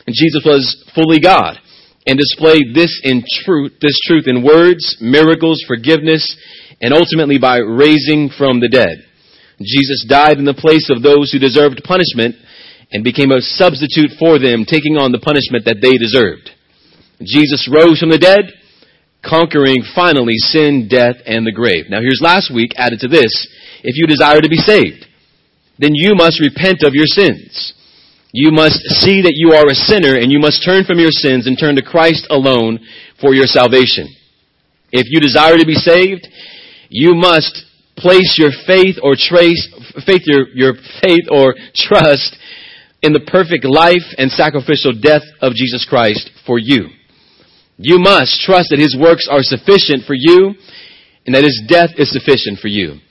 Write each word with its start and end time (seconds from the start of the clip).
And 0.05 0.17
Jesus 0.17 0.41
was 0.43 0.83
fully 0.93 1.21
God 1.21 1.61
and 2.05 2.17
displayed 2.17 2.73
this 2.73 2.99
in 3.03 3.23
truth, 3.45 3.73
this 3.79 3.97
truth 4.03 4.25
in 4.27 4.43
words, 4.43 4.97
miracles, 4.99 5.63
forgiveness, 5.67 6.35
and 6.81 6.93
ultimately 6.93 7.37
by 7.37 7.57
raising 7.57 8.29
from 8.35 8.59
the 8.59 8.67
dead. 8.67 9.05
Jesus 9.61 10.05
died 10.09 10.39
in 10.39 10.45
the 10.45 10.57
place 10.57 10.89
of 10.89 11.01
those 11.01 11.31
who 11.31 11.39
deserved 11.39 11.85
punishment 11.85 12.35
and 12.93 13.03
became 13.03 13.31
a 13.31 13.41
substitute 13.41 14.13
for 14.21 14.37
them, 14.37 14.63
taking 14.69 15.01
on 15.01 15.11
the 15.11 15.19
punishment 15.19 15.65
that 15.65 15.81
they 15.81 15.97
deserved. 15.97 16.53
Jesus 17.25 17.65
rose 17.65 17.99
from 17.99 18.13
the 18.13 18.21
dead, 18.21 18.53
conquering 19.25 19.81
finally 19.95 20.37
sin, 20.37 20.87
death, 20.87 21.17
and 21.25 21.45
the 21.45 21.51
grave. 21.51 21.89
Now 21.89 22.05
here's 22.05 22.21
last 22.21 22.53
week 22.53 22.77
added 22.77 23.01
to 23.01 23.09
this. 23.09 23.33
If 23.81 23.97
you 23.97 24.05
desire 24.05 24.39
to 24.39 24.49
be 24.49 24.61
saved, 24.61 25.09
then 25.79 25.97
you 25.97 26.13
must 26.13 26.39
repent 26.39 26.83
of 26.85 26.93
your 26.93 27.09
sins. 27.09 27.73
You 28.31 28.51
must 28.51 28.81
see 29.01 29.21
that 29.21 29.37
you 29.37 29.53
are 29.53 29.69
a 29.69 29.77
sinner 29.77 30.17
and 30.17 30.31
you 30.31 30.39
must 30.39 30.65
turn 30.65 30.85
from 30.85 30.99
your 30.99 31.13
sins 31.13 31.45
and 31.45 31.57
turn 31.57 31.75
to 31.75 31.85
Christ 31.85 32.27
alone 32.29 32.79
for 33.21 33.33
your 33.33 33.45
salvation. 33.45 34.09
If 34.91 35.09
you 35.09 35.19
desire 35.19 35.57
to 35.57 35.65
be 35.65 35.77
saved, 35.77 36.27
you 36.89 37.15
must 37.15 37.65
place 37.97 38.37
your 38.37 38.49
faith 38.65 38.97
or 39.01 39.13
trace, 39.17 39.69
faith, 40.05 40.25
your, 40.25 40.49
your 40.53 40.73
faith 41.01 41.29
or 41.29 41.53
trust 41.73 42.37
in 43.03 43.11
the 43.11 43.27
perfect 43.27 43.67
life 43.67 44.07
and 44.17 44.31
sacrificial 44.31 44.95
death 44.95 45.27
of 45.41 45.53
Jesus 45.53 45.85
Christ 45.87 46.31
for 46.47 46.57
you. 46.57 46.87
You 47.77 47.99
must 47.99 48.39
trust 48.41 48.71
that 48.71 48.79
His 48.79 48.95
works 48.95 49.27
are 49.29 49.43
sufficient 49.43 50.07
for 50.07 50.15
you 50.15 50.55
and 51.27 51.35
that 51.35 51.43
His 51.43 51.61
death 51.67 51.91
is 51.99 52.15
sufficient 52.15 52.59
for 52.59 52.69
you. 52.69 53.03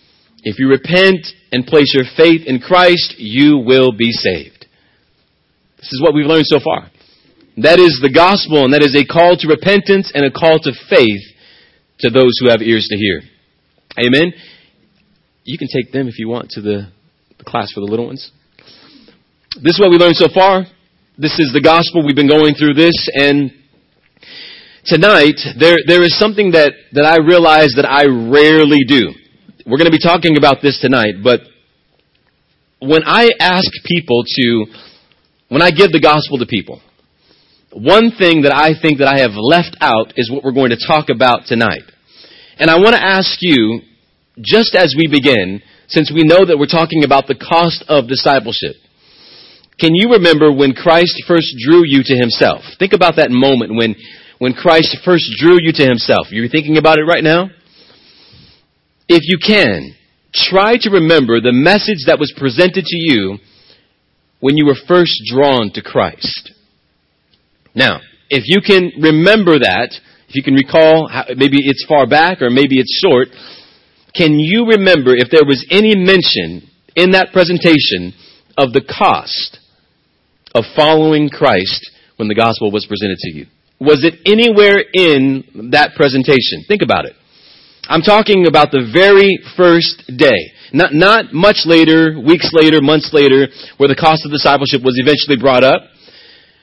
If 0.42 0.58
you 0.58 0.68
repent 0.68 1.28
and 1.52 1.68
place 1.68 1.92
your 1.94 2.08
faith 2.16 2.48
in 2.48 2.58
Christ, 2.58 3.14
you 3.18 3.58
will 3.58 3.92
be 3.92 4.10
saved. 4.10 4.66
This 5.76 5.92
is 5.92 6.02
what 6.02 6.14
we've 6.14 6.26
learned 6.26 6.46
so 6.46 6.58
far. 6.58 6.90
That 7.58 7.78
is 7.78 8.00
the 8.00 8.10
gospel 8.10 8.64
and 8.64 8.72
that 8.72 8.82
is 8.82 8.96
a 8.96 9.04
call 9.04 9.36
to 9.36 9.46
repentance 9.46 10.10
and 10.14 10.24
a 10.24 10.32
call 10.32 10.58
to 10.64 10.72
faith 10.88 11.22
to 12.00 12.08
those 12.08 12.40
who 12.40 12.48
have 12.48 12.62
ears 12.62 12.88
to 12.88 12.96
hear. 12.96 13.20
Amen. 14.00 14.32
You 15.44 15.58
can 15.58 15.68
take 15.68 15.92
them 15.92 16.08
if 16.08 16.18
you 16.18 16.28
want 16.28 16.50
to 16.50 16.62
the, 16.62 16.88
the 17.36 17.44
class 17.44 17.72
for 17.72 17.80
the 17.80 17.86
little 17.86 18.06
ones. 18.06 18.32
This 19.60 19.74
is 19.76 19.80
what 19.80 19.90
we 19.90 19.98
learned 19.98 20.16
so 20.16 20.28
far. 20.32 20.64
This 21.18 21.38
is 21.38 21.52
the 21.52 21.60
gospel. 21.60 22.06
We've 22.06 22.16
been 22.16 22.30
going 22.30 22.54
through 22.54 22.72
this 22.72 22.96
and 23.12 23.52
tonight 24.86 25.36
there, 25.60 25.76
there 25.86 26.02
is 26.02 26.16
something 26.18 26.52
that, 26.52 26.72
that 26.92 27.04
I 27.04 27.20
realize 27.20 27.76
that 27.76 27.84
I 27.84 28.08
rarely 28.08 28.80
do. 28.88 29.12
We're 29.66 29.76
going 29.76 29.92
to 29.92 29.94
be 29.94 30.00
talking 30.00 30.38
about 30.38 30.62
this 30.62 30.80
tonight, 30.80 31.20
but 31.22 31.40
when 32.80 33.02
I 33.04 33.28
ask 33.38 33.68
people 33.84 34.24
to, 34.24 34.64
when 35.50 35.60
I 35.60 35.70
give 35.70 35.92
the 35.92 36.00
gospel 36.00 36.38
to 36.38 36.46
people, 36.46 36.80
one 37.76 38.10
thing 38.16 38.48
that 38.48 38.56
I 38.56 38.72
think 38.80 39.04
that 39.04 39.08
I 39.08 39.20
have 39.20 39.36
left 39.36 39.76
out 39.82 40.16
is 40.16 40.32
what 40.32 40.44
we're 40.44 40.56
going 40.56 40.72
to 40.72 40.80
talk 40.80 41.10
about 41.12 41.44
tonight. 41.44 41.84
And 42.56 42.70
I 42.70 42.80
want 42.80 42.96
to 42.96 43.04
ask 43.04 43.36
you, 43.40 43.82
just 44.40 44.74
as 44.74 44.94
we 44.96 45.12
begin, 45.12 45.60
since 45.88 46.10
we 46.10 46.24
know 46.24 46.40
that 46.40 46.56
we're 46.56 46.72
talking 46.72 47.04
about 47.04 47.28
the 47.28 47.36
cost 47.36 47.84
of 47.86 48.08
discipleship, 48.08 48.80
can 49.78 49.94
you 49.94 50.12
remember 50.12 50.52
when 50.52 50.74
Christ 50.74 51.24
first 51.26 51.54
drew 51.64 51.82
you 51.84 52.02
to 52.04 52.16
himself? 52.16 52.62
Think 52.78 52.92
about 52.92 53.16
that 53.16 53.30
moment 53.30 53.74
when, 53.74 53.96
when 54.38 54.52
Christ 54.52 54.98
first 55.04 55.30
drew 55.38 55.56
you 55.60 55.72
to 55.72 55.84
himself. 55.84 56.28
You're 56.30 56.48
thinking 56.48 56.78
about 56.78 56.98
it 56.98 57.04
right 57.04 57.24
now? 57.24 57.50
If 59.08 59.22
you 59.24 59.38
can, 59.44 59.94
try 60.32 60.76
to 60.80 60.90
remember 60.90 61.40
the 61.40 61.52
message 61.52 62.06
that 62.06 62.18
was 62.18 62.32
presented 62.36 62.84
to 62.84 62.96
you 62.96 63.38
when 64.40 64.56
you 64.56 64.66
were 64.66 64.76
first 64.88 65.20
drawn 65.26 65.70
to 65.74 65.82
Christ. 65.82 66.52
Now, 67.74 68.00
if 68.28 68.44
you 68.46 68.60
can 68.60 69.00
remember 69.00 69.58
that, 69.58 69.90
if 70.28 70.34
you 70.34 70.42
can 70.42 70.54
recall, 70.54 71.08
how, 71.08 71.24
maybe 71.36 71.58
it's 71.60 71.84
far 71.86 72.06
back 72.06 72.40
or 72.40 72.50
maybe 72.50 72.78
it's 72.78 73.00
short, 73.04 73.28
can 74.14 74.38
you 74.38 74.66
remember 74.66 75.14
if 75.14 75.30
there 75.30 75.44
was 75.44 75.66
any 75.70 75.94
mention 75.96 76.68
in 76.96 77.12
that 77.12 77.32
presentation 77.32 78.12
of 78.56 78.72
the 78.72 78.82
cost 78.82 79.58
of 80.54 80.64
following 80.76 81.28
Christ 81.28 81.90
when 82.16 82.28
the 82.28 82.34
gospel 82.34 82.70
was 82.70 82.86
presented 82.86 83.18
to 83.18 83.30
you? 83.32 83.46
Was 83.80 84.04
it 84.04 84.20
anywhere 84.24 84.78
in 84.78 85.70
that 85.72 85.94
presentation? 85.96 86.64
Think 86.68 86.82
about 86.82 87.04
it. 87.06 87.14
I'm 87.88 88.02
talking 88.02 88.46
about 88.46 88.70
the 88.70 88.86
very 88.92 89.42
first 89.56 90.06
day. 90.06 90.54
Not, 90.72 90.94
not 90.94 91.34
much 91.34 91.66
later, 91.66 92.14
weeks 92.14 92.50
later, 92.52 92.80
months 92.80 93.10
later, 93.12 93.48
where 93.76 93.88
the 93.88 93.98
cost 93.98 94.24
of 94.24 94.30
discipleship 94.30 94.82
was 94.84 94.96
eventually 95.02 95.36
brought 95.36 95.64
up. 95.64 95.82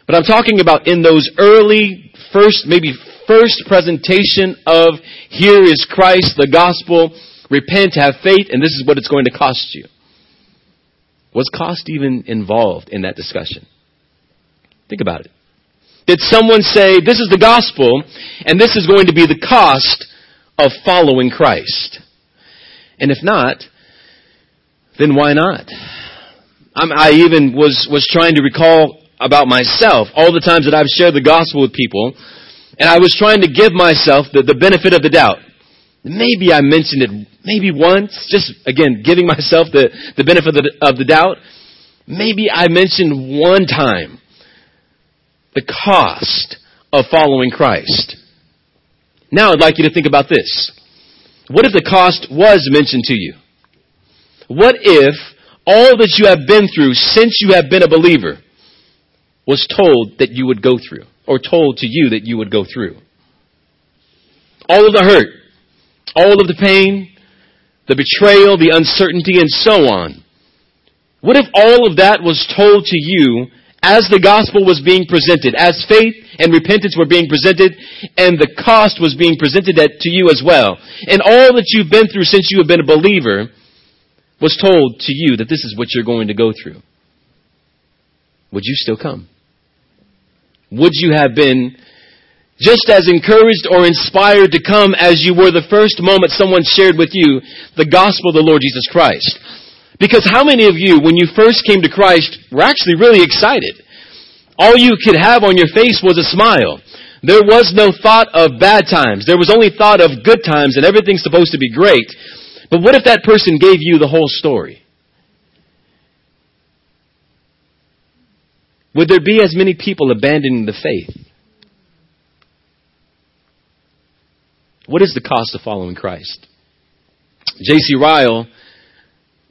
But 0.08 0.16
I'm 0.16 0.24
talking 0.24 0.60
about 0.60 0.88
in 0.88 1.04
those 1.04 1.30
early, 1.38 2.12
first, 2.32 2.66
maybe 2.66 2.96
first 3.28 3.62
presentation 3.68 4.56
of 4.66 4.96
here 5.30 5.62
is 5.62 5.86
Christ, 5.86 6.34
the 6.40 6.50
gospel, 6.50 7.14
repent, 7.52 7.94
have 7.94 8.16
faith, 8.24 8.48
and 8.50 8.64
this 8.64 8.74
is 8.74 8.88
what 8.88 8.98
it's 8.98 9.08
going 9.08 9.26
to 9.26 9.36
cost 9.38 9.76
you. 9.76 9.86
Was 11.36 11.52
cost 11.54 11.90
even 11.90 12.24
involved 12.26 12.90
in 12.90 13.04
that 13.04 13.16
discussion? 13.16 13.68
Think 14.90 15.02
about 15.02 15.22
it. 15.22 15.32
Did 16.08 16.20
someone 16.20 16.62
say, 16.62 17.00
this 17.00 17.22
is 17.22 17.30
the 17.30 17.38
gospel, 17.38 18.02
and 18.44 18.60
this 18.60 18.76
is 18.76 18.88
going 18.88 19.06
to 19.06 19.14
be 19.14 19.30
the 19.30 19.38
cost 19.38 20.10
of 20.58 20.72
following 20.84 21.30
Christ? 21.30 22.02
And 22.98 23.12
if 23.12 23.22
not, 23.22 23.62
then 24.98 25.14
why 25.16 25.34
not? 25.34 25.70
I'm, 26.74 26.92
i 26.92 27.12
even 27.12 27.54
was, 27.54 27.88
was 27.92 28.10
trying 28.10 28.34
to 28.36 28.42
recall 28.42 29.06
about 29.20 29.48
myself 29.48 30.08
all 30.16 30.34
the 30.34 30.42
times 30.42 30.66
that 30.66 30.74
I've 30.74 30.90
shared 30.90 31.14
the 31.14 31.22
gospel 31.22 31.62
with 31.62 31.74
people, 31.74 32.14
and 32.80 32.90
I 32.90 32.98
was 32.98 33.14
trying 33.14 33.42
to 33.42 33.52
give 33.52 33.72
myself 33.72 34.26
the, 34.34 34.42
the 34.42 34.56
benefit 34.56 34.94
of 34.98 35.04
the 35.06 35.10
doubt. 35.10 35.38
Maybe 36.04 36.52
I 36.52 36.62
mentioned 36.62 37.04
it 37.06 37.12
maybe 37.46 37.70
once, 37.70 38.16
just 38.32 38.54
again, 38.66 39.04
giving 39.06 39.28
myself 39.34 39.68
the, 39.72 39.94
the 40.18 40.24
benefit 40.24 40.58
of 40.58 40.64
the, 40.66 40.74
of 40.82 40.98
the 40.98 41.06
doubt. 41.06 41.38
Maybe 42.08 42.50
I 42.50 42.66
mentioned 42.68 43.38
one 43.38 43.70
time 43.70 44.19
the 45.56 45.66
cost 45.84 46.58
of 46.94 47.06
following 47.12 47.50
Christ. 47.50 48.18
Now 49.32 49.52
I'd 49.52 49.60
like 49.60 49.78
you 49.78 49.88
to 49.88 49.94
think 49.94 50.08
about 50.08 50.30
this. 50.30 50.72
What 51.50 51.66
if 51.66 51.74
the 51.74 51.88
cost 51.88 52.28
was 52.32 52.68
mentioned 52.72 53.04
to 53.06 53.14
you? 53.14 53.34
What 54.48 54.76
if 54.82 55.16
all 55.66 55.98
that 55.98 56.16
you 56.18 56.28
have 56.28 56.48
been 56.48 56.68
through 56.74 56.94
since 56.94 57.38
you 57.42 57.54
have 57.54 57.70
been 57.70 57.84
a 57.84 57.90
believer 57.90 58.40
was 59.46 59.68
told 59.70 60.18
that 60.20 60.30
you 60.32 60.46
would 60.48 60.62
go 60.62 60.78
through, 60.78 61.06
or 61.28 61.40
told 61.40 61.78
to 61.78 61.88
you 61.88 62.10
that 62.10 62.26
you 62.26 62.38
would 62.38 62.52
go 62.52 62.66
through? 62.66 62.98
All 64.68 64.86
of 64.86 64.94
the 64.94 65.04
hurt, 65.04 65.30
all 66.16 66.40
of 66.40 66.48
the 66.48 66.58
pain, 66.60 67.16
the 67.88 67.96
betrayal, 67.96 68.58
the 68.58 68.74
uncertainty, 68.74 69.40
and 69.40 69.50
so 69.50 69.90
on. 69.90 70.24
What 71.22 71.38
if 71.38 71.46
all 71.54 71.90
of 71.90 71.98
that 71.98 72.22
was 72.22 72.52
told 72.56 72.86
to 72.86 72.98
you 72.98 73.48
as 73.82 74.08
the 74.12 74.20
gospel 74.20 74.66
was 74.66 74.84
being 74.84 75.08
presented, 75.08 75.56
as 75.56 75.86
faith 75.88 76.16
and 76.38 76.52
repentance 76.52 76.96
were 77.00 77.08
being 77.08 77.28
presented, 77.32 77.76
and 78.20 78.36
the 78.36 78.52
cost 78.60 79.00
was 79.00 79.16
being 79.16 79.40
presented 79.40 79.80
to 79.80 80.10
you 80.10 80.28
as 80.28 80.44
well. 80.44 80.76
And 81.08 81.24
all 81.24 81.56
that 81.56 81.72
you've 81.72 81.92
been 81.92 82.08
through 82.12 82.28
since 82.28 82.52
you 82.52 82.60
have 82.60 82.68
been 82.68 82.84
a 82.84 82.88
believer 82.88 83.48
was 84.42 84.56
told 84.60 85.00
to 85.00 85.12
you 85.16 85.38
that 85.38 85.48
this 85.48 85.64
is 85.64 85.76
what 85.78 85.90
you're 85.94 86.08
going 86.08 86.28
to 86.28 86.34
go 86.34 86.52
through. 86.52 86.80
Would 88.52 88.64
you 88.66 88.76
still 88.76 88.98
come? 88.98 89.30
Would 90.72 90.94
you 90.94 91.14
have 91.14 91.36
been 91.36 91.76
just 92.60 92.90
as 92.90 93.08
encouraged 93.08 93.68
or 93.72 93.88
inspired 93.88 94.52
to 94.52 94.62
come 94.62 94.94
as 94.94 95.24
you 95.24 95.34
were 95.34 95.52
the 95.52 95.66
first 95.70 96.02
moment 96.04 96.32
someone 96.36 96.64
shared 96.64 96.96
with 96.98 97.10
you 97.14 97.40
the 97.78 97.88
gospel 97.88 98.32
of 98.32 98.36
the 98.36 98.44
Lord 98.44 98.62
Jesus 98.62 98.88
Christ? 98.92 99.40
Because 99.98 100.28
how 100.30 100.44
many 100.44 100.68
of 100.68 100.76
you, 100.76 101.00
when 101.02 101.18
you 101.18 101.28
first 101.36 101.66
came 101.66 101.82
to 101.82 101.90
Christ, 101.90 102.38
were 102.52 102.62
actually 102.62 102.96
really 102.96 103.24
excited? 103.24 103.82
All 104.58 104.78
you 104.78 104.98
could 105.02 105.16
have 105.16 105.44
on 105.44 105.58
your 105.58 105.72
face 105.74 106.04
was 106.04 106.18
a 106.20 106.28
smile. 106.28 106.84
There 107.24 107.44
was 107.44 107.74
no 107.76 107.92
thought 107.92 108.28
of 108.34 108.60
bad 108.60 108.86
times. 108.92 109.26
There 109.26 109.38
was 109.38 109.50
only 109.50 109.70
thought 109.72 110.00
of 110.00 110.24
good 110.24 110.40
times 110.46 110.78
and 110.78 110.86
everything's 110.86 111.24
supposed 111.24 111.52
to 111.52 111.58
be 111.58 111.72
great. 111.72 112.08
But 112.70 112.82
what 112.82 112.96
if 112.96 113.04
that 113.06 113.24
person 113.24 113.58
gave 113.58 113.80
you 113.80 113.98
the 113.98 114.08
whole 114.08 114.28
story? 114.28 114.84
Would 118.96 119.10
there 119.10 119.24
be 119.24 119.42
as 119.44 119.56
many 119.56 119.76
people 119.76 120.12
abandoning 120.12 120.66
the 120.66 120.74
faith? 120.74 121.16
What 124.88 125.02
is 125.02 125.14
the 125.14 125.22
cost 125.22 125.54
of 125.56 125.62
following 125.62 125.96
Christ? 125.96 126.48
J.C. 127.62 127.96
Ryle 127.96 128.48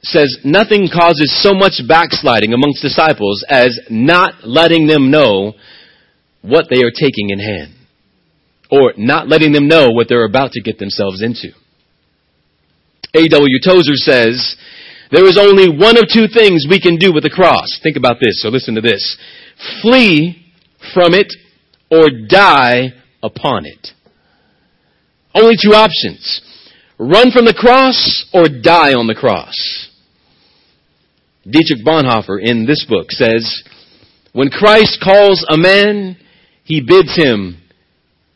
says 0.01 0.37
nothing 0.43 0.87
causes 0.87 1.35
so 1.43 1.53
much 1.53 1.81
backsliding 1.87 2.53
amongst 2.53 2.81
disciples 2.81 3.43
as 3.49 3.77
not 3.89 4.47
letting 4.47 4.87
them 4.87 5.11
know 5.11 5.53
what 6.41 6.67
they 6.69 6.83
are 6.83 6.91
taking 6.91 7.29
in 7.29 7.39
hand 7.39 7.73
or 8.71 8.93
not 8.97 9.27
letting 9.27 9.51
them 9.51 9.67
know 9.67 9.89
what 9.89 10.07
they're 10.07 10.25
about 10.25 10.51
to 10.51 10.61
get 10.61 10.79
themselves 10.79 11.21
into. 11.21 11.49
A.W. 13.15 13.59
Tozer 13.65 13.95
says, 13.95 14.55
there 15.11 15.25
is 15.25 15.37
only 15.39 15.67
one 15.67 15.97
of 15.97 16.05
two 16.13 16.27
things 16.31 16.67
we 16.69 16.79
can 16.79 16.97
do 16.97 17.11
with 17.11 17.23
the 17.23 17.31
cross. 17.31 17.67
Think 17.81 17.97
about 17.97 18.17
this, 18.21 18.41
so 18.41 18.49
listen 18.49 18.75
to 18.75 18.81
this. 18.81 19.17
Flee 19.81 20.45
from 20.93 21.13
it 21.13 21.33
or 21.89 22.09
die 22.27 22.93
upon 23.23 23.65
it. 23.65 23.87
Only 25.33 25.55
two 25.61 25.73
options. 25.73 26.41
Run 26.99 27.31
from 27.31 27.45
the 27.45 27.57
cross 27.57 28.29
or 28.33 28.43
die 28.47 28.93
on 28.93 29.07
the 29.07 29.15
cross. 29.15 29.88
Dietrich 31.51 31.85
Bonhoeffer 31.85 32.41
in 32.41 32.65
this 32.65 32.85
book 32.87 33.11
says, 33.11 33.63
when 34.33 34.49
Christ 34.49 34.99
calls 35.03 35.45
a 35.49 35.57
man, 35.57 36.17
he 36.63 36.81
bids 36.81 37.15
him 37.15 37.61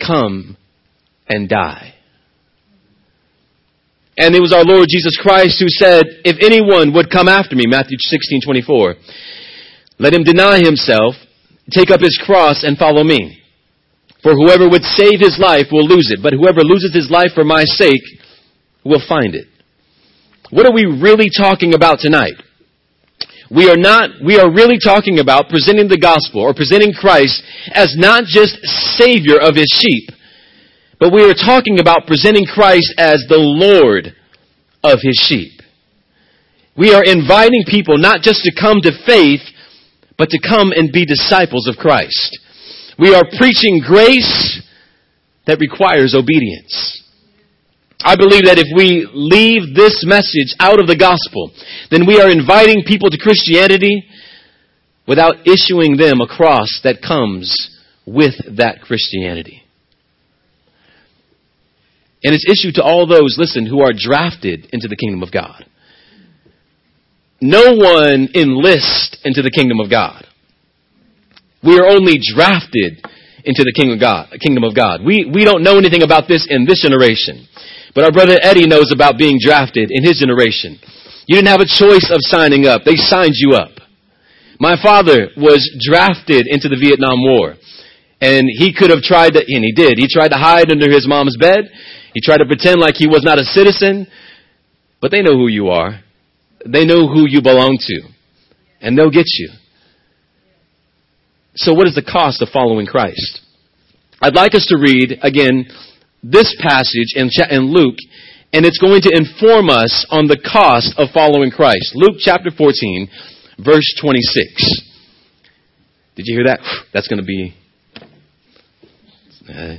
come 0.05 0.57
and 1.27 1.47
die. 1.47 1.93
And 4.17 4.35
it 4.35 4.41
was 4.41 4.53
our 4.53 4.63
Lord 4.63 4.87
Jesus 4.89 5.17
Christ 5.21 5.59
who 5.59 5.69
said, 5.69 6.03
if 6.23 6.37
anyone 6.41 6.93
would 6.93 7.09
come 7.09 7.27
after 7.27 7.55
me, 7.55 7.65
Matthew 7.67 7.97
16, 7.99 8.41
24, 8.45 8.95
let 9.99 10.13
him 10.13 10.23
deny 10.23 10.59
himself, 10.59 11.15
take 11.71 11.89
up 11.89 12.01
his 12.01 12.19
cross 12.23 12.63
and 12.63 12.77
follow 12.77 13.03
me. 13.03 13.41
For 14.21 14.33
whoever 14.33 14.69
would 14.69 14.83
save 14.83 15.19
his 15.19 15.37
life 15.39 15.67
will 15.71 15.85
lose 15.85 16.09
it, 16.11 16.21
but 16.21 16.33
whoever 16.33 16.61
loses 16.61 16.93
his 16.93 17.09
life 17.09 17.31
for 17.33 17.43
my 17.43 17.63
sake 17.65 18.03
will 18.85 19.01
find 19.07 19.35
it. 19.35 19.47
What 20.51 20.65
are 20.65 20.73
we 20.73 20.85
really 20.85 21.29
talking 21.35 21.73
about 21.73 21.99
tonight? 21.99 22.37
We 23.53 23.69
are 23.69 23.77
not, 23.77 24.09
we 24.25 24.39
are 24.39 24.49
really 24.49 24.79
talking 24.83 25.19
about 25.19 25.49
presenting 25.49 25.87
the 25.87 25.99
gospel 26.01 26.41
or 26.41 26.55
presenting 26.55 26.91
Christ 26.91 27.43
as 27.71 27.93
not 27.95 28.25
just 28.25 28.57
savior 28.97 29.37
of 29.37 29.53
his 29.53 29.69
sheep, 29.69 30.09
but 30.99 31.13
we 31.13 31.21
are 31.29 31.37
talking 31.37 31.79
about 31.79 32.07
presenting 32.07 32.45
Christ 32.45 32.95
as 32.97 33.23
the 33.29 33.37
Lord 33.37 34.15
of 34.83 34.99
his 35.03 35.21
sheep. 35.21 35.61
We 36.75 36.93
are 36.93 37.03
inviting 37.03 37.63
people 37.67 37.99
not 37.99 38.21
just 38.21 38.41
to 38.41 38.51
come 38.59 38.81
to 38.81 38.91
faith, 39.05 39.45
but 40.17 40.29
to 40.29 40.39
come 40.41 40.71
and 40.71 40.91
be 40.91 41.05
disciples 41.05 41.67
of 41.67 41.77
Christ. 41.77 42.39
We 42.97 43.13
are 43.13 43.23
preaching 43.37 43.81
grace 43.85 44.61
that 45.45 45.59
requires 45.59 46.15
obedience. 46.15 46.92
I 48.03 48.15
believe 48.15 48.45
that 48.45 48.59
if 48.59 48.67
we 48.75 49.07
leave 49.13 49.75
this 49.75 50.03
message 50.05 50.55
out 50.59 50.79
of 50.79 50.87
the 50.87 50.99
gospel, 50.99 51.51
then 51.89 52.05
we 52.05 52.19
are 52.19 52.29
inviting 52.29 52.83
people 52.85 53.09
to 53.09 53.17
Christianity 53.17 54.03
without 55.07 55.47
issuing 55.47 55.95
them 55.95 56.19
a 56.19 56.27
cross 56.27 56.81
that 56.83 57.01
comes 57.01 57.47
with 58.05 58.35
that 58.57 58.81
Christianity. 58.81 59.63
And 62.23 62.33
it's 62.33 62.47
issued 62.47 62.75
to 62.75 62.83
all 62.83 63.07
those, 63.07 63.35
listen, 63.37 63.65
who 63.65 63.81
are 63.81 63.91
drafted 63.95 64.67
into 64.71 64.87
the 64.87 64.95
kingdom 64.95 65.23
of 65.23 65.31
God. 65.31 65.65
No 67.41 67.75
one 67.75 68.29
enlists 68.33 69.17
into 69.25 69.41
the 69.41 69.51
kingdom 69.51 69.79
of 69.79 69.89
God. 69.89 70.25
We 71.63 71.77
are 71.79 71.87
only 71.87 72.19
drafted 72.19 73.03
into 73.45 73.63
the 73.63 73.73
kingdom 73.75 73.95
of 73.95 74.01
God. 74.01 74.31
Kingdom 74.39 74.63
of 74.63 74.75
God. 74.75 75.01
We, 75.03 75.29
we 75.31 75.43
don't 75.43 75.63
know 75.63 75.77
anything 75.77 76.03
about 76.03 76.27
this 76.27 76.47
in 76.49 76.65
this 76.65 76.81
generation. 76.81 77.47
But 77.93 78.05
our 78.05 78.11
brother 78.11 78.37
Eddie 78.41 78.67
knows 78.67 78.91
about 78.93 79.17
being 79.17 79.37
drafted 79.39 79.89
in 79.91 80.03
his 80.03 80.19
generation. 80.19 80.79
You 81.27 81.35
didn't 81.35 81.53
have 81.53 81.61
a 81.61 81.69
choice 81.69 82.09
of 82.09 82.19
signing 82.21 82.65
up. 82.65 82.83
They 82.83 82.95
signed 82.95 83.35
you 83.35 83.53
up. 83.53 83.71
My 84.59 84.75
father 84.81 85.29
was 85.37 85.61
drafted 85.79 86.47
into 86.47 86.69
the 86.69 86.79
Vietnam 86.79 87.21
War. 87.21 87.55
And 88.21 88.47
he 88.47 88.73
could 88.73 88.89
have 88.89 89.01
tried 89.01 89.33
to, 89.33 89.39
and 89.39 89.63
he 89.63 89.73
did. 89.75 89.97
He 89.97 90.07
tried 90.07 90.29
to 90.29 90.37
hide 90.37 90.71
under 90.71 90.89
his 90.89 91.07
mom's 91.07 91.35
bed. 91.37 91.69
He 92.13 92.21
tried 92.21 92.37
to 92.37 92.45
pretend 92.45 92.79
like 92.79 92.95
he 92.95 93.07
was 93.07 93.23
not 93.23 93.39
a 93.39 93.43
citizen. 93.43 94.07
But 95.01 95.11
they 95.11 95.21
know 95.21 95.35
who 95.35 95.47
you 95.47 95.67
are. 95.67 95.99
They 96.65 96.85
know 96.85 97.07
who 97.07 97.27
you 97.27 97.41
belong 97.41 97.77
to. 97.79 98.01
And 98.79 98.97
they'll 98.97 99.11
get 99.11 99.25
you. 99.27 99.49
So 101.55 101.73
what 101.73 101.87
is 101.87 101.95
the 101.95 102.01
cost 102.01 102.41
of 102.41 102.49
following 102.49 102.87
Christ? 102.87 103.41
I'd 104.21 104.35
like 104.35 104.55
us 104.55 104.65
to 104.67 104.77
read, 104.77 105.19
again, 105.21 105.65
this 106.23 106.55
passage 106.59 107.13
in, 107.15 107.29
in 107.51 107.71
Luke, 107.71 107.97
and 108.53 108.65
it's 108.65 108.79
going 108.79 109.01
to 109.01 109.11
inform 109.13 109.69
us 109.69 110.05
on 110.09 110.27
the 110.27 110.39
cost 110.39 110.95
of 110.97 111.09
following 111.13 111.51
Christ. 111.51 111.91
Luke 111.93 112.17
chapter 112.19 112.49
14, 112.49 113.07
verse 113.59 113.85
26. 114.01 114.81
Did 116.15 116.25
you 116.25 116.37
hear 116.37 116.45
that? 116.47 116.59
That's 116.93 117.07
going 117.07 117.19
to 117.19 117.25
be. 117.25 117.53
Uh, 119.47 119.77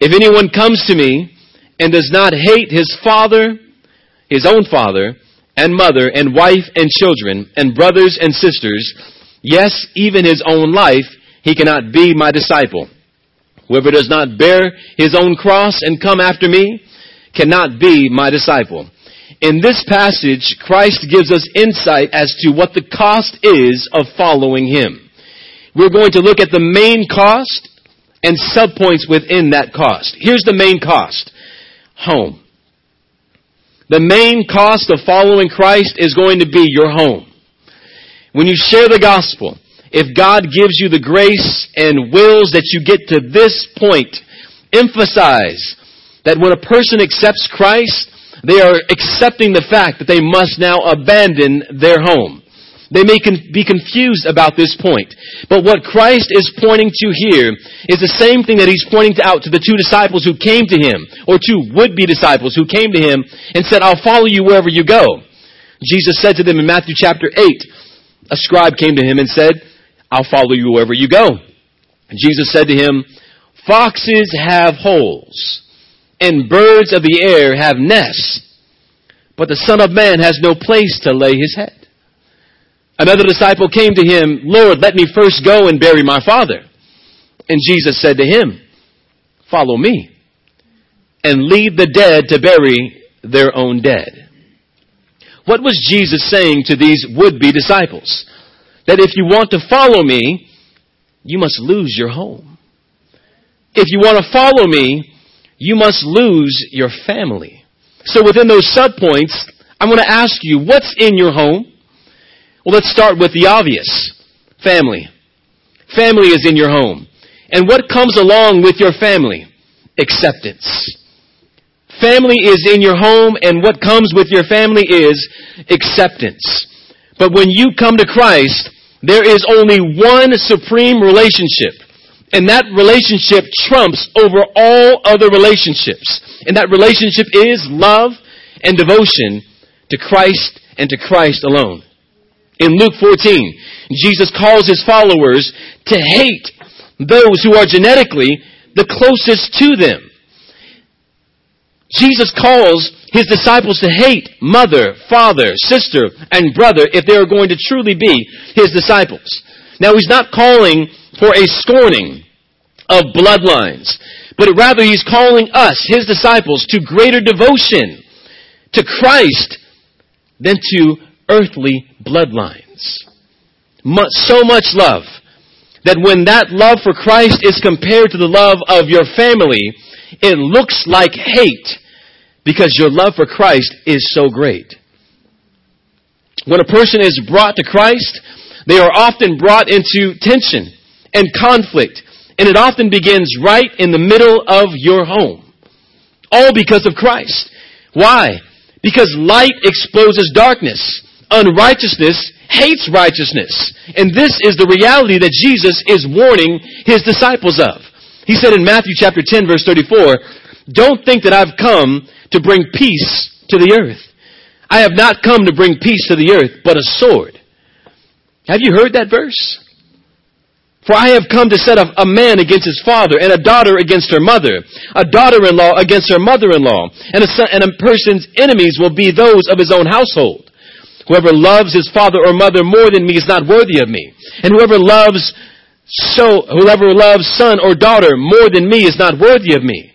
if 0.00 0.12
anyone 0.12 0.50
comes 0.50 0.84
to 0.88 0.94
me 0.94 1.34
and 1.78 1.92
does 1.92 2.10
not 2.12 2.34
hate 2.34 2.70
his 2.70 2.98
father, 3.02 3.58
his 4.28 4.44
own 4.44 4.64
father 4.70 5.14
and 5.56 5.74
mother 5.74 6.10
and 6.12 6.34
wife 6.34 6.66
and 6.74 6.90
children 6.90 7.50
and 7.56 7.74
brothers 7.74 8.18
and 8.20 8.34
sisters, 8.34 8.94
yes, 9.42 9.86
even 9.94 10.24
his 10.24 10.42
own 10.46 10.72
life, 10.72 11.06
he 11.42 11.54
cannot 11.54 11.92
be 11.92 12.14
my 12.14 12.30
disciple. 12.30 12.88
Whoever 13.68 13.90
does 13.90 14.08
not 14.08 14.38
bear 14.38 14.72
his 14.96 15.14
own 15.14 15.36
cross 15.36 15.82
and 15.82 16.00
come 16.00 16.20
after 16.20 16.48
me 16.48 16.82
cannot 17.34 17.78
be 17.78 18.08
my 18.08 18.30
disciple. 18.30 18.90
In 19.40 19.60
this 19.60 19.84
passage, 19.86 20.56
Christ 20.60 21.06
gives 21.10 21.30
us 21.30 21.48
insight 21.54 22.10
as 22.12 22.34
to 22.40 22.50
what 22.50 22.72
the 22.74 22.82
cost 22.82 23.38
is 23.42 23.88
of 23.92 24.06
following 24.16 24.66
him. 24.66 25.10
We're 25.74 25.90
going 25.90 26.10
to 26.12 26.20
look 26.20 26.40
at 26.40 26.50
the 26.50 26.58
main 26.58 27.06
cost 27.08 27.68
and 28.22 28.36
subpoints 28.36 29.08
within 29.08 29.50
that 29.50 29.72
cost. 29.72 30.16
Here's 30.18 30.42
the 30.42 30.56
main 30.56 30.80
cost. 30.80 31.30
Home. 31.96 32.42
The 33.88 34.00
main 34.00 34.44
cost 34.50 34.90
of 34.90 35.00
following 35.06 35.48
Christ 35.48 35.94
is 35.98 36.14
going 36.14 36.40
to 36.40 36.48
be 36.48 36.66
your 36.66 36.90
home. 36.90 37.27
When 38.32 38.46
you 38.46 38.56
share 38.56 38.88
the 38.88 39.00
gospel, 39.00 39.56
if 39.90 40.12
God 40.12 40.44
gives 40.52 40.76
you 40.76 40.92
the 40.92 41.00
grace 41.00 41.68
and 41.76 42.12
wills 42.12 42.52
that 42.52 42.68
you 42.76 42.84
get 42.84 43.08
to 43.08 43.24
this 43.24 43.64
point, 43.80 44.12
emphasize 44.72 45.76
that 46.28 46.36
when 46.36 46.52
a 46.52 46.60
person 46.60 47.00
accepts 47.00 47.48
Christ, 47.48 48.12
they 48.44 48.60
are 48.60 48.76
accepting 48.92 49.56
the 49.56 49.64
fact 49.64 49.98
that 49.98 50.10
they 50.10 50.20
must 50.20 50.60
now 50.60 50.84
abandon 50.92 51.80
their 51.80 52.04
home. 52.04 52.44
They 52.92 53.04
may 53.04 53.20
con- 53.20 53.52
be 53.52 53.64
confused 53.64 54.24
about 54.24 54.56
this 54.56 54.72
point. 54.76 55.12
But 55.48 55.64
what 55.64 55.84
Christ 55.84 56.32
is 56.32 56.56
pointing 56.56 56.88
to 56.88 57.08
here 57.28 57.52
is 57.88 58.00
the 58.00 58.16
same 58.16 58.44
thing 58.44 58.60
that 58.60 58.68
he's 58.68 58.84
pointing 58.88 59.20
out 59.20 59.44
to 59.44 59.52
the 59.52 59.60
two 59.60 59.76
disciples 59.76 60.24
who 60.24 60.36
came 60.36 60.64
to 60.68 60.78
him, 60.80 61.04
or 61.28 61.36
two 61.36 61.68
would-be 61.72 62.08
disciples 62.08 62.56
who 62.56 62.64
came 62.64 62.92
to 62.92 63.00
him 63.00 63.24
and 63.52 63.64
said, 63.68 63.84
I'll 63.84 64.00
follow 64.00 64.24
you 64.24 64.44
wherever 64.44 64.72
you 64.72 64.84
go. 64.84 65.20
Jesus 65.84 66.20
said 66.20 66.36
to 66.40 66.44
them 66.44 66.58
in 66.58 66.66
Matthew 66.66 66.96
chapter 66.96 67.28
8, 67.28 67.44
a 68.30 68.36
scribe 68.36 68.76
came 68.76 68.96
to 68.96 69.04
him 69.04 69.18
and 69.18 69.28
said, 69.28 69.52
I'll 70.10 70.26
follow 70.30 70.52
you 70.52 70.72
wherever 70.72 70.94
you 70.94 71.08
go. 71.08 71.28
And 72.08 72.18
Jesus 72.18 72.52
said 72.52 72.68
to 72.68 72.74
him, 72.74 73.04
Foxes 73.66 74.34
have 74.38 74.74
holes, 74.76 75.62
and 76.20 76.48
birds 76.48 76.92
of 76.92 77.02
the 77.02 77.20
air 77.22 77.56
have 77.56 77.76
nests, 77.76 78.40
but 79.36 79.48
the 79.48 79.56
Son 79.56 79.80
of 79.80 79.90
Man 79.90 80.20
has 80.20 80.38
no 80.42 80.54
place 80.54 81.00
to 81.02 81.12
lay 81.12 81.36
his 81.36 81.54
head. 81.54 81.86
Another 82.98 83.24
disciple 83.24 83.68
came 83.68 83.94
to 83.94 84.04
him, 84.04 84.40
Lord, 84.44 84.80
let 84.80 84.94
me 84.94 85.06
first 85.14 85.44
go 85.44 85.68
and 85.68 85.78
bury 85.78 86.02
my 86.02 86.18
father. 86.24 86.62
And 87.48 87.60
Jesus 87.64 88.00
said 88.00 88.16
to 88.16 88.24
him, 88.24 88.60
Follow 89.50 89.76
me, 89.76 90.16
and 91.22 91.44
leave 91.44 91.76
the 91.76 91.86
dead 91.86 92.24
to 92.28 92.40
bury 92.40 93.02
their 93.22 93.56
own 93.56 93.82
dead. 93.82 94.27
What 95.48 95.62
was 95.62 95.80
Jesus 95.80 96.28
saying 96.28 96.64
to 96.66 96.76
these 96.76 97.06
would-be 97.08 97.52
disciples? 97.52 98.26
That 98.86 99.00
if 99.00 99.16
you 99.16 99.24
want 99.24 99.50
to 99.52 99.64
follow 99.70 100.02
me, 100.02 100.46
you 101.24 101.38
must 101.38 101.58
lose 101.58 101.96
your 101.96 102.10
home. 102.10 102.58
If 103.74 103.88
you 103.88 103.98
want 103.98 104.18
to 104.18 104.30
follow 104.30 104.68
me, 104.68 105.10
you 105.56 105.74
must 105.74 106.04
lose 106.04 106.68
your 106.70 106.90
family. 107.06 107.64
So 108.04 108.22
within 108.22 108.46
those 108.46 108.68
subpoints, 108.76 109.48
I'm 109.80 109.88
going 109.88 110.04
to 110.04 110.10
ask 110.10 110.36
you, 110.42 110.58
what's 110.58 110.94
in 110.98 111.16
your 111.16 111.32
home? 111.32 111.72
Well, 112.66 112.74
let's 112.74 112.90
start 112.90 113.18
with 113.18 113.32
the 113.32 113.46
obvious. 113.46 113.88
Family. 114.62 115.08
Family 115.96 116.28
is 116.28 116.44
in 116.46 116.56
your 116.56 116.68
home. 116.68 117.08
And 117.50 117.66
what 117.66 117.88
comes 117.88 118.18
along 118.18 118.60
with 118.62 118.76
your 118.76 118.92
family? 119.00 119.46
Acceptance. 119.98 121.07
Family 122.00 122.46
is 122.46 122.62
in 122.70 122.80
your 122.80 122.96
home 122.96 123.36
and 123.42 123.62
what 123.62 123.80
comes 123.80 124.12
with 124.14 124.28
your 124.30 124.44
family 124.44 124.86
is 124.86 125.18
acceptance. 125.70 126.42
But 127.18 127.32
when 127.32 127.50
you 127.50 127.74
come 127.76 127.96
to 127.96 128.06
Christ, 128.06 128.70
there 129.02 129.26
is 129.26 129.44
only 129.48 129.80
one 129.98 130.30
supreme 130.34 131.02
relationship. 131.02 131.74
And 132.32 132.48
that 132.48 132.68
relationship 132.70 133.44
trumps 133.66 134.06
over 134.14 134.44
all 134.54 135.00
other 135.04 135.28
relationships. 135.28 136.20
And 136.46 136.56
that 136.56 136.70
relationship 136.70 137.26
is 137.32 137.66
love 137.70 138.12
and 138.62 138.76
devotion 138.76 139.42
to 139.90 139.96
Christ 139.96 140.60
and 140.76 140.88
to 140.90 140.98
Christ 140.98 141.42
alone. 141.44 141.82
In 142.60 142.74
Luke 142.76 142.94
14, 143.00 143.88
Jesus 143.90 144.30
calls 144.36 144.66
his 144.66 144.82
followers 144.84 145.52
to 145.86 145.96
hate 145.96 146.52
those 146.98 147.42
who 147.42 147.54
are 147.54 147.66
genetically 147.66 148.42
the 148.74 148.86
closest 148.86 149.54
to 149.58 149.76
them. 149.78 150.07
Jesus 151.90 152.32
calls 152.38 152.92
his 153.12 153.26
disciples 153.26 153.80
to 153.80 153.88
hate 153.88 154.28
mother, 154.42 154.94
father, 155.08 155.52
sister, 155.56 156.10
and 156.30 156.54
brother 156.54 156.86
if 156.92 157.06
they 157.06 157.16
are 157.16 157.26
going 157.26 157.48
to 157.48 157.56
truly 157.56 157.94
be 157.94 158.28
his 158.54 158.70
disciples. 158.72 159.42
Now 159.80 159.94
he's 159.94 160.08
not 160.08 160.30
calling 160.32 160.88
for 161.18 161.28
a 161.28 161.46
scorning 161.46 162.24
of 162.90 163.14
bloodlines, 163.14 163.96
but 164.36 164.54
rather 164.56 164.82
he's 164.82 165.04
calling 165.04 165.48
us, 165.52 165.86
his 165.88 166.04
disciples, 166.04 166.66
to 166.70 166.80
greater 166.84 167.20
devotion 167.20 168.02
to 168.72 168.84
Christ 168.84 169.58
than 170.38 170.56
to 170.56 170.96
earthly 171.30 171.86
bloodlines. 172.04 172.96
So 173.84 174.44
much 174.44 174.74
love 174.74 175.04
that 175.84 176.00
when 176.00 176.24
that 176.24 176.50
love 176.50 176.78
for 176.82 176.92
Christ 176.92 177.40
is 177.42 177.60
compared 177.62 178.10
to 178.10 178.18
the 178.18 178.28
love 178.28 178.58
of 178.68 178.88
your 178.88 179.04
family, 179.16 179.74
it 180.22 180.38
looks 180.38 180.84
like 180.86 181.12
hate 181.12 181.78
because 182.44 182.74
your 182.78 182.90
love 182.90 183.14
for 183.14 183.26
Christ 183.26 183.74
is 183.86 184.08
so 184.14 184.28
great. 184.28 184.74
When 186.46 186.60
a 186.60 186.64
person 186.64 187.00
is 187.00 187.20
brought 187.28 187.56
to 187.56 187.64
Christ, 187.64 188.20
they 188.66 188.78
are 188.78 188.90
often 188.92 189.36
brought 189.36 189.68
into 189.68 190.16
tension 190.20 190.72
and 191.12 191.28
conflict, 191.38 192.02
and 192.38 192.48
it 192.48 192.56
often 192.56 192.90
begins 192.90 193.36
right 193.42 193.70
in 193.78 193.90
the 193.90 193.98
middle 193.98 194.42
of 194.46 194.68
your 194.74 195.04
home. 195.04 195.44
All 196.32 196.52
because 196.52 196.86
of 196.86 196.94
Christ. 196.94 197.50
Why? 197.94 198.40
Because 198.82 199.14
light 199.18 199.56
exposes 199.62 200.32
darkness. 200.34 201.02
Unrighteousness 201.30 202.32
hates 202.48 202.88
righteousness. 202.92 203.52
And 203.96 204.14
this 204.14 204.40
is 204.40 204.56
the 204.56 204.68
reality 204.68 205.20
that 205.20 205.34
Jesus 205.34 205.84
is 205.86 206.08
warning 206.08 206.60
his 206.88 207.04
disciples 207.04 207.60
of. 207.60 207.84
He 208.24 208.36
said 208.36 208.52
in 208.52 208.64
Matthew 208.64 208.92
chapter 208.96 209.20
10 209.24 209.46
verse 209.46 209.64
34, 209.64 210.16
don't 210.72 211.04
think 211.04 211.24
that 211.24 211.32
I've 211.32 211.56
come 211.56 212.08
to 212.32 212.40
bring 212.40 212.68
peace 212.72 213.32
to 213.48 213.56
the 213.56 213.72
earth. 213.72 214.00
I 214.68 214.80
have 214.80 214.92
not 214.92 215.24
come 215.24 215.48
to 215.48 215.56
bring 215.56 215.80
peace 215.80 216.08
to 216.08 216.16
the 216.16 216.32
earth, 216.36 216.60
but 216.64 216.76
a 216.76 216.84
sword. 217.00 217.40
Have 218.46 218.60
you 218.60 218.76
heard 218.76 218.92
that 218.92 219.08
verse? 219.08 219.64
For 220.84 220.96
I 220.96 221.16
have 221.16 221.28
come 221.28 221.48
to 221.48 221.60
set 221.60 221.76
a, 221.76 221.92
a 222.00 222.08
man 222.08 222.40
against 222.40 222.64
his 222.64 222.80
father, 222.84 223.20
and 223.20 223.32
a 223.32 223.40
daughter 223.40 223.76
against 223.76 224.12
her 224.12 224.20
mother, 224.20 224.64
a 224.96 225.04
daughter-in-law 225.04 225.76
against 225.76 226.08
her 226.12 226.20
mother-in-law, 226.20 226.88
and 227.12 227.24
a, 227.24 227.28
son, 227.28 227.48
and 227.52 227.64
a 227.64 227.76
person's 227.76 228.28
enemies 228.36 228.76
will 228.80 228.92
be 228.92 229.12
those 229.12 229.48
of 229.48 229.58
his 229.60 229.72
own 229.72 229.84
household. 229.84 230.47
Whoever 231.08 231.32
loves 231.32 231.72
his 231.72 231.90
father 231.92 232.18
or 232.24 232.32
mother 232.32 232.62
more 232.62 232.90
than 232.92 233.06
me 233.06 233.16
is 233.16 233.26
not 233.26 233.48
worthy 233.48 233.80
of 233.80 233.88
me. 233.88 234.12
And 234.42 234.52
whoever 234.52 234.78
loves 234.78 235.32
so, 235.88 236.44
whoever 236.44 236.92
loves 236.92 237.26
son 237.26 237.58
or 237.60 237.74
daughter 237.74 238.16
more 238.16 238.50
than 238.52 238.68
me 238.68 238.84
is 238.84 238.98
not 238.98 239.18
worthy 239.18 239.54
of 239.54 239.64
me. 239.64 239.92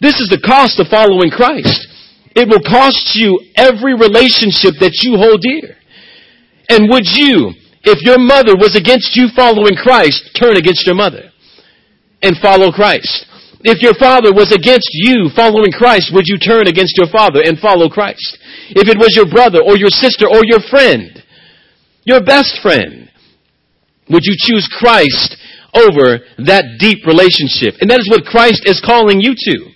This 0.00 0.20
is 0.20 0.28
the 0.28 0.40
cost 0.44 0.78
of 0.78 0.88
following 0.88 1.30
Christ. 1.30 1.88
It 2.36 2.46
will 2.48 2.60
cost 2.60 3.16
you 3.16 3.40
every 3.56 3.96
relationship 3.96 4.76
that 4.84 5.00
you 5.00 5.16
hold 5.16 5.40
dear. 5.40 5.80
And 6.68 6.90
would 6.92 7.08
you, 7.08 7.56
if 7.82 8.04
your 8.04 8.18
mother 8.18 8.52
was 8.52 8.76
against 8.76 9.16
you 9.16 9.28
following 9.34 9.72
Christ, 9.80 10.36
turn 10.38 10.56
against 10.56 10.84
your 10.84 10.94
mother 10.96 11.32
and 12.20 12.36
follow 12.36 12.70
Christ? 12.70 13.24
If 13.64 13.82
your 13.82 13.94
father 13.94 14.32
was 14.32 14.52
against 14.52 14.90
you 14.92 15.30
following 15.34 15.72
Christ, 15.72 16.12
would 16.12 16.28
you 16.28 16.38
turn 16.38 16.68
against 16.68 16.96
your 16.96 17.08
father 17.08 17.40
and 17.44 17.58
follow 17.58 17.88
Christ? 17.88 18.38
If 18.70 18.88
it 18.88 18.98
was 18.98 19.16
your 19.16 19.26
brother 19.26 19.60
or 19.64 19.76
your 19.76 19.90
sister 19.90 20.26
or 20.28 20.44
your 20.44 20.60
friend, 20.68 21.22
your 22.04 22.22
best 22.22 22.60
friend, 22.62 23.10
would 24.10 24.24
you 24.24 24.36
choose 24.38 24.68
Christ 24.68 25.36
over 25.74 26.20
that 26.46 26.76
deep 26.78 27.06
relationship? 27.06 27.80
And 27.80 27.90
that 27.90 28.00
is 28.00 28.10
what 28.10 28.24
Christ 28.24 28.62
is 28.66 28.80
calling 28.84 29.20
you 29.20 29.34
to. 29.34 29.72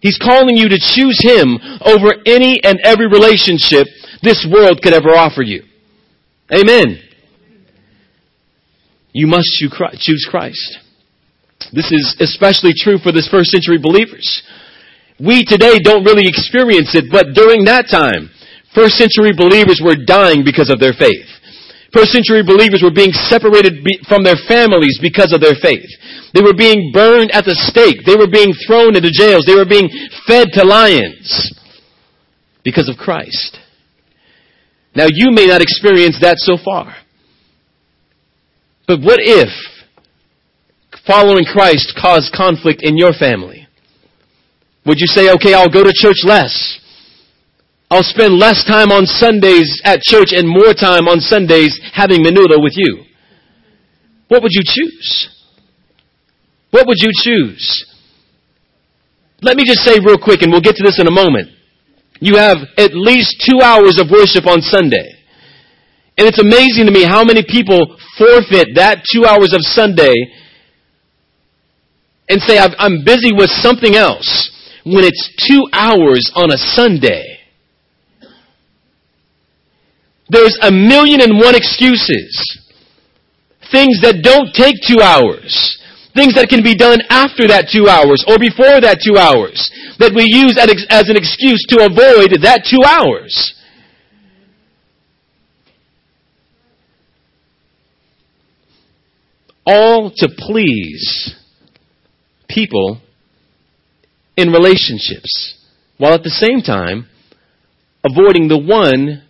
He's 0.00 0.18
calling 0.18 0.56
you 0.56 0.68
to 0.70 0.78
choose 0.78 1.20
Him 1.20 1.58
over 1.84 2.14
any 2.24 2.62
and 2.64 2.80
every 2.84 3.06
relationship 3.06 3.86
this 4.22 4.46
world 4.50 4.80
could 4.82 4.94
ever 4.94 5.10
offer 5.10 5.42
you. 5.42 5.64
Amen. 6.52 6.98
You 9.12 9.26
must 9.26 9.48
choose 9.58 10.26
Christ. 10.30 10.78
This 11.72 11.92
is 11.92 12.16
especially 12.20 12.72
true 12.74 12.98
for 12.98 13.12
this 13.12 13.28
first 13.28 13.50
century 13.50 13.78
believers. 13.78 14.42
We 15.20 15.44
today 15.44 15.78
don't 15.78 16.04
really 16.04 16.26
experience 16.26 16.94
it, 16.96 17.12
but 17.12 17.36
during 17.36 17.64
that 17.68 17.86
time, 17.92 18.30
first 18.74 18.96
century 18.96 19.36
believers 19.36 19.80
were 19.84 19.96
dying 19.96 20.42
because 20.44 20.70
of 20.70 20.80
their 20.80 20.96
faith. 20.96 21.28
First 21.92 22.14
century 22.14 22.42
believers 22.42 22.80
were 22.82 22.94
being 22.94 23.12
separated 23.12 23.82
from 24.08 24.22
their 24.22 24.38
families 24.48 24.98
because 25.02 25.34
of 25.34 25.42
their 25.42 25.58
faith. 25.60 25.90
They 26.32 26.40
were 26.40 26.54
being 26.54 26.92
burned 26.94 27.32
at 27.32 27.44
the 27.44 27.54
stake. 27.54 28.06
They 28.06 28.14
were 28.14 28.30
being 28.30 28.54
thrown 28.66 28.94
into 28.94 29.10
jails. 29.10 29.44
They 29.44 29.58
were 29.58 29.68
being 29.68 29.90
fed 30.26 30.48
to 30.54 30.64
lions. 30.64 31.52
because 32.62 32.88
of 32.88 32.96
Christ. 32.96 33.58
Now 34.94 35.06
you 35.08 35.30
may 35.30 35.46
not 35.46 35.62
experience 35.62 36.18
that 36.20 36.38
so 36.38 36.56
far. 36.62 36.94
But 38.86 39.00
what 39.00 39.18
if 39.22 39.48
following 41.10 41.42
Christ 41.44 41.98
cause 42.00 42.30
conflict 42.32 42.82
in 42.82 42.96
your 42.96 43.12
family? 43.12 43.66
Would 44.86 45.00
you 45.00 45.08
say, 45.08 45.32
okay, 45.34 45.54
I'll 45.54 45.68
go 45.68 45.82
to 45.82 45.92
church 45.92 46.22
less. 46.24 46.78
I'll 47.90 48.06
spend 48.06 48.38
less 48.38 48.64
time 48.64 48.92
on 48.92 49.04
Sundays 49.04 49.82
at 49.84 50.00
church 50.02 50.30
and 50.30 50.46
more 50.46 50.72
time 50.72 51.10
on 51.10 51.18
Sundays 51.18 51.74
having 51.92 52.22
menudo 52.22 52.62
with 52.62 52.74
you. 52.76 53.04
What 54.28 54.42
would 54.42 54.52
you 54.54 54.62
choose? 54.64 55.28
What 56.70 56.86
would 56.86 56.98
you 57.00 57.10
choose? 57.10 57.84
Let 59.42 59.56
me 59.56 59.64
just 59.66 59.80
say 59.80 59.98
real 59.98 60.18
quick, 60.18 60.42
and 60.42 60.52
we'll 60.52 60.60
get 60.60 60.76
to 60.76 60.84
this 60.84 61.00
in 61.00 61.08
a 61.08 61.10
moment. 61.10 61.48
You 62.20 62.36
have 62.36 62.58
at 62.78 62.94
least 62.94 63.42
two 63.42 63.60
hours 63.60 63.98
of 63.98 64.10
worship 64.10 64.46
on 64.46 64.60
Sunday. 64.60 65.18
And 66.16 66.28
it's 66.28 66.38
amazing 66.38 66.86
to 66.86 66.92
me 66.92 67.02
how 67.02 67.24
many 67.24 67.42
people 67.42 67.96
forfeit 68.16 68.76
that 68.76 69.02
two 69.10 69.24
hours 69.24 69.52
of 69.52 69.62
Sunday 69.62 70.14
and 72.30 72.40
say, 72.40 72.58
I'm 72.58 73.04
busy 73.04 73.34
with 73.34 73.50
something 73.50 73.96
else 73.96 74.50
when 74.86 75.04
it's 75.04 75.34
two 75.50 75.66
hours 75.72 76.30
on 76.34 76.52
a 76.52 76.56
Sunday. 76.56 77.40
There's 80.28 80.56
a 80.62 80.70
million 80.70 81.20
and 81.20 81.38
one 81.38 81.56
excuses. 81.56 82.30
Things 83.72 84.00
that 84.02 84.22
don't 84.22 84.54
take 84.54 84.76
two 84.86 85.02
hours. 85.02 85.76
Things 86.14 86.34
that 86.34 86.48
can 86.48 86.62
be 86.62 86.76
done 86.76 87.00
after 87.10 87.48
that 87.48 87.66
two 87.72 87.88
hours 87.88 88.24
or 88.26 88.38
before 88.38 88.80
that 88.80 89.02
two 89.02 89.18
hours 89.18 89.70
that 89.98 90.14
we 90.14 90.26
use 90.26 90.58
as 90.58 91.08
an 91.08 91.16
excuse 91.16 91.66
to 91.68 91.82
avoid 91.84 92.30
that 92.42 92.62
two 92.66 92.82
hours. 92.86 93.54
All 99.66 100.10
to 100.16 100.28
please 100.36 101.39
people 102.52 103.00
in 104.36 104.50
relationships 104.50 105.56
while 105.98 106.14
at 106.14 106.22
the 106.22 106.30
same 106.30 106.60
time 106.60 107.06
avoiding 108.04 108.48
the 108.48 108.58
one 108.58 109.22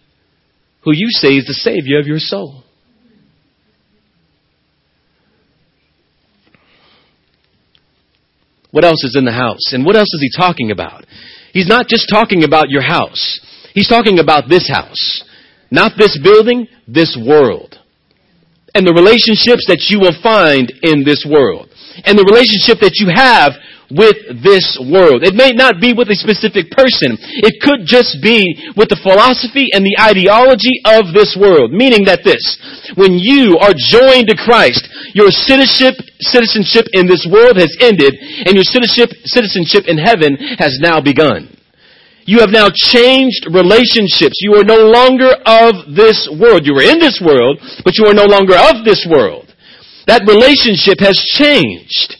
who 0.84 0.92
you 0.92 1.08
say 1.10 1.36
is 1.36 1.46
the 1.46 1.54
Savior 1.54 1.98
of 1.98 2.06
your 2.06 2.18
soul. 2.18 2.62
What 8.70 8.84
else 8.84 9.02
is 9.02 9.16
in 9.16 9.24
the 9.24 9.32
house? 9.32 9.72
And 9.72 9.84
what 9.84 9.96
else 9.96 10.14
is 10.14 10.20
he 10.20 10.30
talking 10.40 10.70
about? 10.70 11.04
He's 11.52 11.66
not 11.66 11.88
just 11.88 12.08
talking 12.08 12.44
about 12.44 12.70
your 12.70 12.82
house. 12.82 13.40
He's 13.74 13.88
talking 13.88 14.20
about 14.20 14.48
this 14.48 14.68
house. 14.68 15.24
Not 15.72 15.92
this 15.98 16.18
building, 16.22 16.68
this 16.86 17.18
world. 17.20 17.79
And 18.74 18.86
the 18.86 18.94
relationships 18.94 19.66
that 19.66 19.90
you 19.90 19.98
will 19.98 20.14
find 20.22 20.70
in 20.82 21.02
this 21.02 21.26
world. 21.26 21.68
And 22.06 22.16
the 22.16 22.26
relationship 22.26 22.78
that 22.80 23.02
you 23.02 23.10
have 23.10 23.58
with 23.90 24.38
this 24.40 24.78
world. 24.78 25.26
It 25.26 25.34
may 25.34 25.50
not 25.50 25.82
be 25.82 25.90
with 25.92 26.08
a 26.08 26.14
specific 26.14 26.70
person. 26.70 27.18
It 27.42 27.58
could 27.58 27.82
just 27.82 28.22
be 28.22 28.46
with 28.78 28.88
the 28.88 29.00
philosophy 29.02 29.74
and 29.74 29.82
the 29.82 29.98
ideology 29.98 30.78
of 30.86 31.10
this 31.10 31.34
world. 31.34 31.74
Meaning 31.74 32.06
that 32.06 32.22
this, 32.22 32.40
when 32.94 33.18
you 33.18 33.58
are 33.58 33.74
joined 33.74 34.30
to 34.30 34.38
Christ, 34.38 34.86
your 35.12 35.34
citizenship, 35.34 35.98
citizenship 36.22 36.86
in 36.94 37.10
this 37.10 37.26
world 37.26 37.58
has 37.58 37.74
ended 37.82 38.14
and 38.46 38.54
your 38.54 38.66
citizenship, 38.66 39.10
citizenship 39.26 39.90
in 39.90 39.98
heaven 39.98 40.38
has 40.62 40.78
now 40.78 41.02
begun. 41.02 41.50
You 42.30 42.38
have 42.38 42.54
now 42.54 42.70
changed 42.70 43.50
relationships. 43.50 44.38
You 44.38 44.54
are 44.54 44.62
no 44.62 44.87
longer 44.87 45.34
of 45.42 45.90
this 45.99 46.30
world. 46.30 46.62
You 46.62 46.78
were 46.78 46.87
in 46.87 47.02
this 47.02 47.18
world, 47.18 47.58
but 47.82 47.99
you 47.99 48.06
are 48.06 48.14
no 48.14 48.22
longer 48.22 48.54
of 48.54 48.87
this 48.87 49.02
world. 49.02 49.50
That 50.06 50.23
relationship 50.30 51.02
has 51.02 51.19
changed. 51.34 52.14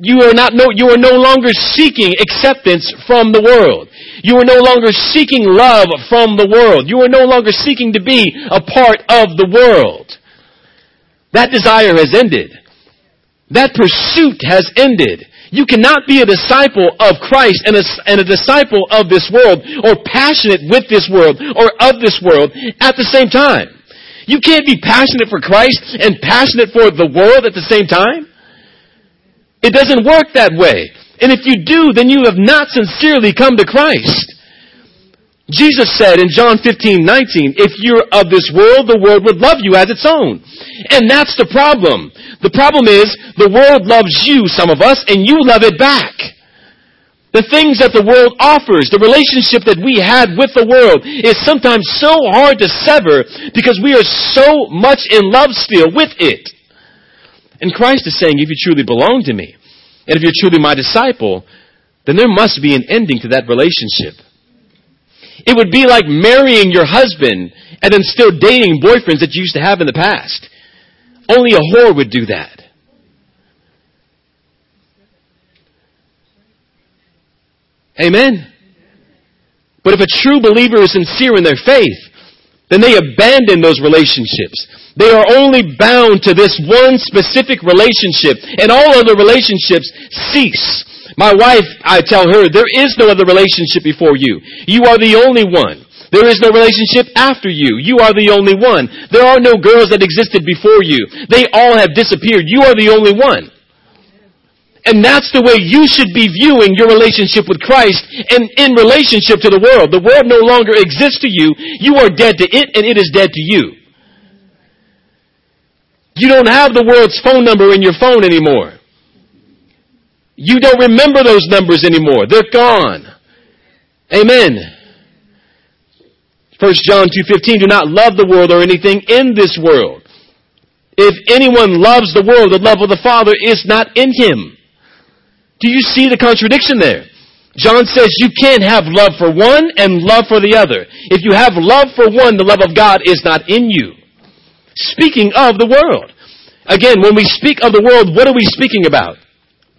You 0.00 0.24
are 0.24 0.32
not 0.32 0.56
no, 0.56 0.72
you 0.72 0.88
are 0.88 0.96
no 0.96 1.20
longer 1.20 1.52
seeking 1.52 2.16
acceptance 2.16 2.88
from 3.06 3.32
the 3.36 3.44
world. 3.44 3.92
You 4.24 4.40
are 4.40 4.48
no 4.48 4.56
longer 4.56 4.88
seeking 4.88 5.44
love 5.44 5.92
from 6.08 6.40
the 6.40 6.48
world. 6.48 6.88
You 6.88 7.04
are 7.04 7.12
no 7.12 7.28
longer 7.28 7.52
seeking 7.52 7.92
to 7.92 8.00
be 8.00 8.24
a 8.48 8.64
part 8.64 9.04
of 9.12 9.36
the 9.36 9.52
world. 9.52 10.16
That 11.36 11.52
desire 11.52 11.92
has 11.92 12.16
ended. 12.16 12.56
That 13.50 13.76
pursuit 13.76 14.40
has 14.48 14.64
ended. 14.76 15.28
You 15.50 15.66
cannot 15.66 16.06
be 16.06 16.22
a 16.22 16.26
disciple 16.26 16.94
of 17.02 17.18
Christ 17.26 17.66
and 17.66 17.74
a, 17.74 17.84
and 18.06 18.22
a 18.22 18.24
disciple 18.24 18.86
of 18.90 19.10
this 19.10 19.26
world 19.34 19.66
or 19.82 19.98
passionate 20.06 20.62
with 20.70 20.86
this 20.88 21.10
world 21.10 21.42
or 21.42 21.66
of 21.82 21.98
this 21.98 22.22
world 22.22 22.54
at 22.78 22.94
the 22.94 23.06
same 23.10 23.28
time. 23.28 23.66
You 24.30 24.38
can't 24.38 24.64
be 24.64 24.78
passionate 24.78 25.26
for 25.26 25.42
Christ 25.42 25.82
and 25.98 26.22
passionate 26.22 26.70
for 26.70 26.94
the 26.94 27.10
world 27.10 27.42
at 27.42 27.54
the 27.54 27.66
same 27.66 27.90
time. 27.90 28.30
It 29.62 29.74
doesn't 29.74 30.06
work 30.06 30.30
that 30.34 30.54
way. 30.54 30.94
And 31.20 31.32
if 31.34 31.44
you 31.44 31.66
do, 31.66 31.92
then 31.92 32.08
you 32.08 32.24
have 32.24 32.38
not 32.38 32.68
sincerely 32.70 33.34
come 33.34 33.58
to 33.58 33.66
Christ. 33.66 34.39
Jesus 35.50 35.90
said 35.98 36.18
in 36.18 36.30
John 36.30 36.58
15, 36.58 37.04
19, 37.04 37.54
if 37.58 37.74
you're 37.82 38.06
of 38.10 38.30
this 38.30 38.50
world, 38.54 38.86
the 38.88 38.98
world 38.98 39.26
would 39.26 39.38
love 39.38 39.58
you 39.60 39.74
as 39.74 39.90
its 39.90 40.06
own. 40.06 40.42
And 40.90 41.10
that's 41.10 41.36
the 41.36 41.50
problem. 41.50 42.10
The 42.42 42.54
problem 42.54 42.88
is, 42.88 43.12
the 43.36 43.52
world 43.52 43.86
loves 43.86 44.24
you, 44.26 44.48
some 44.48 44.70
of 44.70 44.80
us, 44.80 45.04
and 45.08 45.26
you 45.26 45.42
love 45.42 45.62
it 45.62 45.78
back. 45.78 46.14
The 47.30 47.46
things 47.46 47.78
that 47.78 47.94
the 47.94 48.02
world 48.02 48.34
offers, 48.42 48.90
the 48.90 48.98
relationship 48.98 49.62
that 49.70 49.78
we 49.78 50.02
had 50.02 50.34
with 50.34 50.50
the 50.50 50.66
world 50.66 51.06
is 51.06 51.38
sometimes 51.46 51.86
so 52.02 52.10
hard 52.34 52.58
to 52.58 52.66
sever 52.66 53.22
because 53.54 53.78
we 53.78 53.94
are 53.94 54.06
so 54.34 54.66
much 54.66 55.06
in 55.06 55.30
love 55.30 55.54
still 55.54 55.94
with 55.94 56.10
it. 56.18 56.50
And 57.62 57.70
Christ 57.70 58.10
is 58.10 58.18
saying, 58.18 58.42
if 58.42 58.50
you 58.50 58.58
truly 58.58 58.82
belong 58.82 59.22
to 59.30 59.34
me, 59.36 59.54
and 60.10 60.18
if 60.18 60.26
you're 60.26 60.34
truly 60.42 60.58
my 60.58 60.74
disciple, 60.74 61.46
then 62.02 62.16
there 62.16 62.26
must 62.26 62.58
be 62.58 62.74
an 62.74 62.82
ending 62.90 63.22
to 63.22 63.30
that 63.30 63.46
relationship. 63.46 64.18
It 65.46 65.56
would 65.56 65.70
be 65.70 65.86
like 65.86 66.04
marrying 66.06 66.70
your 66.70 66.84
husband 66.84 67.52
and 67.82 67.92
then 67.92 68.02
still 68.02 68.30
dating 68.30 68.80
boyfriends 68.80 69.20
that 69.20 69.30
you 69.32 69.42
used 69.42 69.54
to 69.54 69.62
have 69.62 69.80
in 69.80 69.86
the 69.86 69.92
past. 69.92 70.48
Only 71.28 71.52
a 71.52 71.60
whore 71.60 71.94
would 71.96 72.10
do 72.10 72.26
that. 72.26 72.60
Amen. 78.00 78.52
But 79.84 79.94
if 79.94 80.00
a 80.00 80.06
true 80.08 80.40
believer 80.40 80.80
is 80.82 80.92
sincere 80.92 81.36
in 81.36 81.44
their 81.44 81.56
faith, 81.56 82.10
then 82.70 82.80
they 82.80 82.96
abandon 82.96 83.60
those 83.60 83.80
relationships. 83.80 84.66
They 84.96 85.10
are 85.10 85.26
only 85.36 85.74
bound 85.76 86.22
to 86.22 86.34
this 86.34 86.60
one 86.64 86.98
specific 86.98 87.62
relationship, 87.62 88.38
and 88.58 88.70
all 88.70 88.94
other 88.94 89.14
relationships 89.14 89.90
cease. 90.32 90.84
My 91.20 91.36
wife, 91.36 91.68
I 91.84 92.00
tell 92.00 92.24
her, 92.24 92.48
there 92.48 92.64
is 92.80 92.96
no 92.96 93.12
other 93.12 93.28
relationship 93.28 93.84
before 93.84 94.16
you. 94.16 94.40
You 94.64 94.88
are 94.88 94.96
the 94.96 95.20
only 95.20 95.44
one. 95.44 95.84
There 96.08 96.24
is 96.24 96.40
no 96.40 96.48
relationship 96.48 97.12
after 97.12 97.52
you. 97.52 97.76
You 97.76 98.00
are 98.00 98.16
the 98.16 98.32
only 98.32 98.56
one. 98.56 98.88
There 99.12 99.28
are 99.28 99.36
no 99.36 99.60
girls 99.60 99.92
that 99.92 100.00
existed 100.00 100.48
before 100.48 100.80
you. 100.80 101.04
They 101.28 101.44
all 101.52 101.76
have 101.76 101.92
disappeared. 101.92 102.48
You 102.48 102.64
are 102.64 102.72
the 102.72 102.88
only 102.88 103.12
one. 103.12 103.52
And 104.88 105.04
that's 105.04 105.28
the 105.36 105.44
way 105.44 105.60
you 105.60 105.84
should 105.84 106.08
be 106.16 106.24
viewing 106.24 106.72
your 106.72 106.88
relationship 106.88 107.44
with 107.52 107.60
Christ 107.60 108.00
and 108.32 108.48
in 108.56 108.72
relationship 108.72 109.44
to 109.44 109.52
the 109.52 109.60
world. 109.60 109.92
The 109.92 110.00
world 110.00 110.24
no 110.24 110.40
longer 110.40 110.72
exists 110.72 111.20
to 111.20 111.28
you. 111.28 111.52
You 111.84 112.00
are 112.00 112.08
dead 112.08 112.40
to 112.40 112.48
it 112.48 112.72
and 112.72 112.88
it 112.88 112.96
is 112.96 113.12
dead 113.12 113.28
to 113.28 113.42
you. 113.44 113.76
You 116.16 116.32
don't 116.32 116.48
have 116.48 116.72
the 116.72 116.88
world's 116.88 117.20
phone 117.20 117.44
number 117.44 117.76
in 117.76 117.84
your 117.84 117.94
phone 118.00 118.24
anymore. 118.24 118.79
You 120.42 120.58
don't 120.58 120.80
remember 120.80 121.22
those 121.22 121.44
numbers 121.52 121.84
anymore. 121.84 122.24
They're 122.26 122.48
gone. 122.50 123.04
Amen. 124.08 124.56
1 126.58 126.72
John 126.82 127.08
2.15, 127.12 127.60
do 127.60 127.66
not 127.66 127.88
love 127.88 128.16
the 128.16 128.26
world 128.26 128.50
or 128.50 128.62
anything 128.62 129.04
in 129.04 129.34
this 129.36 129.60
world. 129.60 130.00
If 130.96 131.12
anyone 131.28 131.76
loves 131.76 132.14
the 132.16 132.24
world, 132.24 132.52
the 132.52 132.58
love 132.58 132.80
of 132.80 132.88
the 132.88 133.00
Father 133.04 133.32
is 133.36 133.68
not 133.68 133.92
in 133.96 134.16
him. 134.16 134.56
Do 135.60 135.68
you 135.68 135.80
see 135.80 136.08
the 136.08 136.16
contradiction 136.16 136.78
there? 136.78 137.04
John 137.56 137.84
says 137.84 138.08
you 138.16 138.32
can't 138.40 138.62
have 138.62 138.84
love 138.88 139.12
for 139.20 139.28
one 139.28 139.68
and 139.76 140.00
love 140.00 140.24
for 140.24 140.40
the 140.40 140.56
other. 140.56 140.88
If 141.12 141.20
you 141.20 141.36
have 141.36 141.52
love 141.60 141.92
for 141.92 142.08
one, 142.08 142.40
the 142.40 142.48
love 142.48 142.64
of 142.64 142.74
God 142.74 143.02
is 143.04 143.20
not 143.24 143.44
in 143.48 143.68
you. 143.68 143.92
Speaking 144.74 145.32
of 145.36 145.60
the 145.60 145.68
world. 145.68 146.12
Again, 146.64 147.02
when 147.02 147.14
we 147.14 147.24
speak 147.28 147.60
of 147.60 147.72
the 147.72 147.84
world, 147.84 148.16
what 148.16 148.26
are 148.26 148.32
we 148.32 148.48
speaking 148.48 148.86
about? 148.86 149.20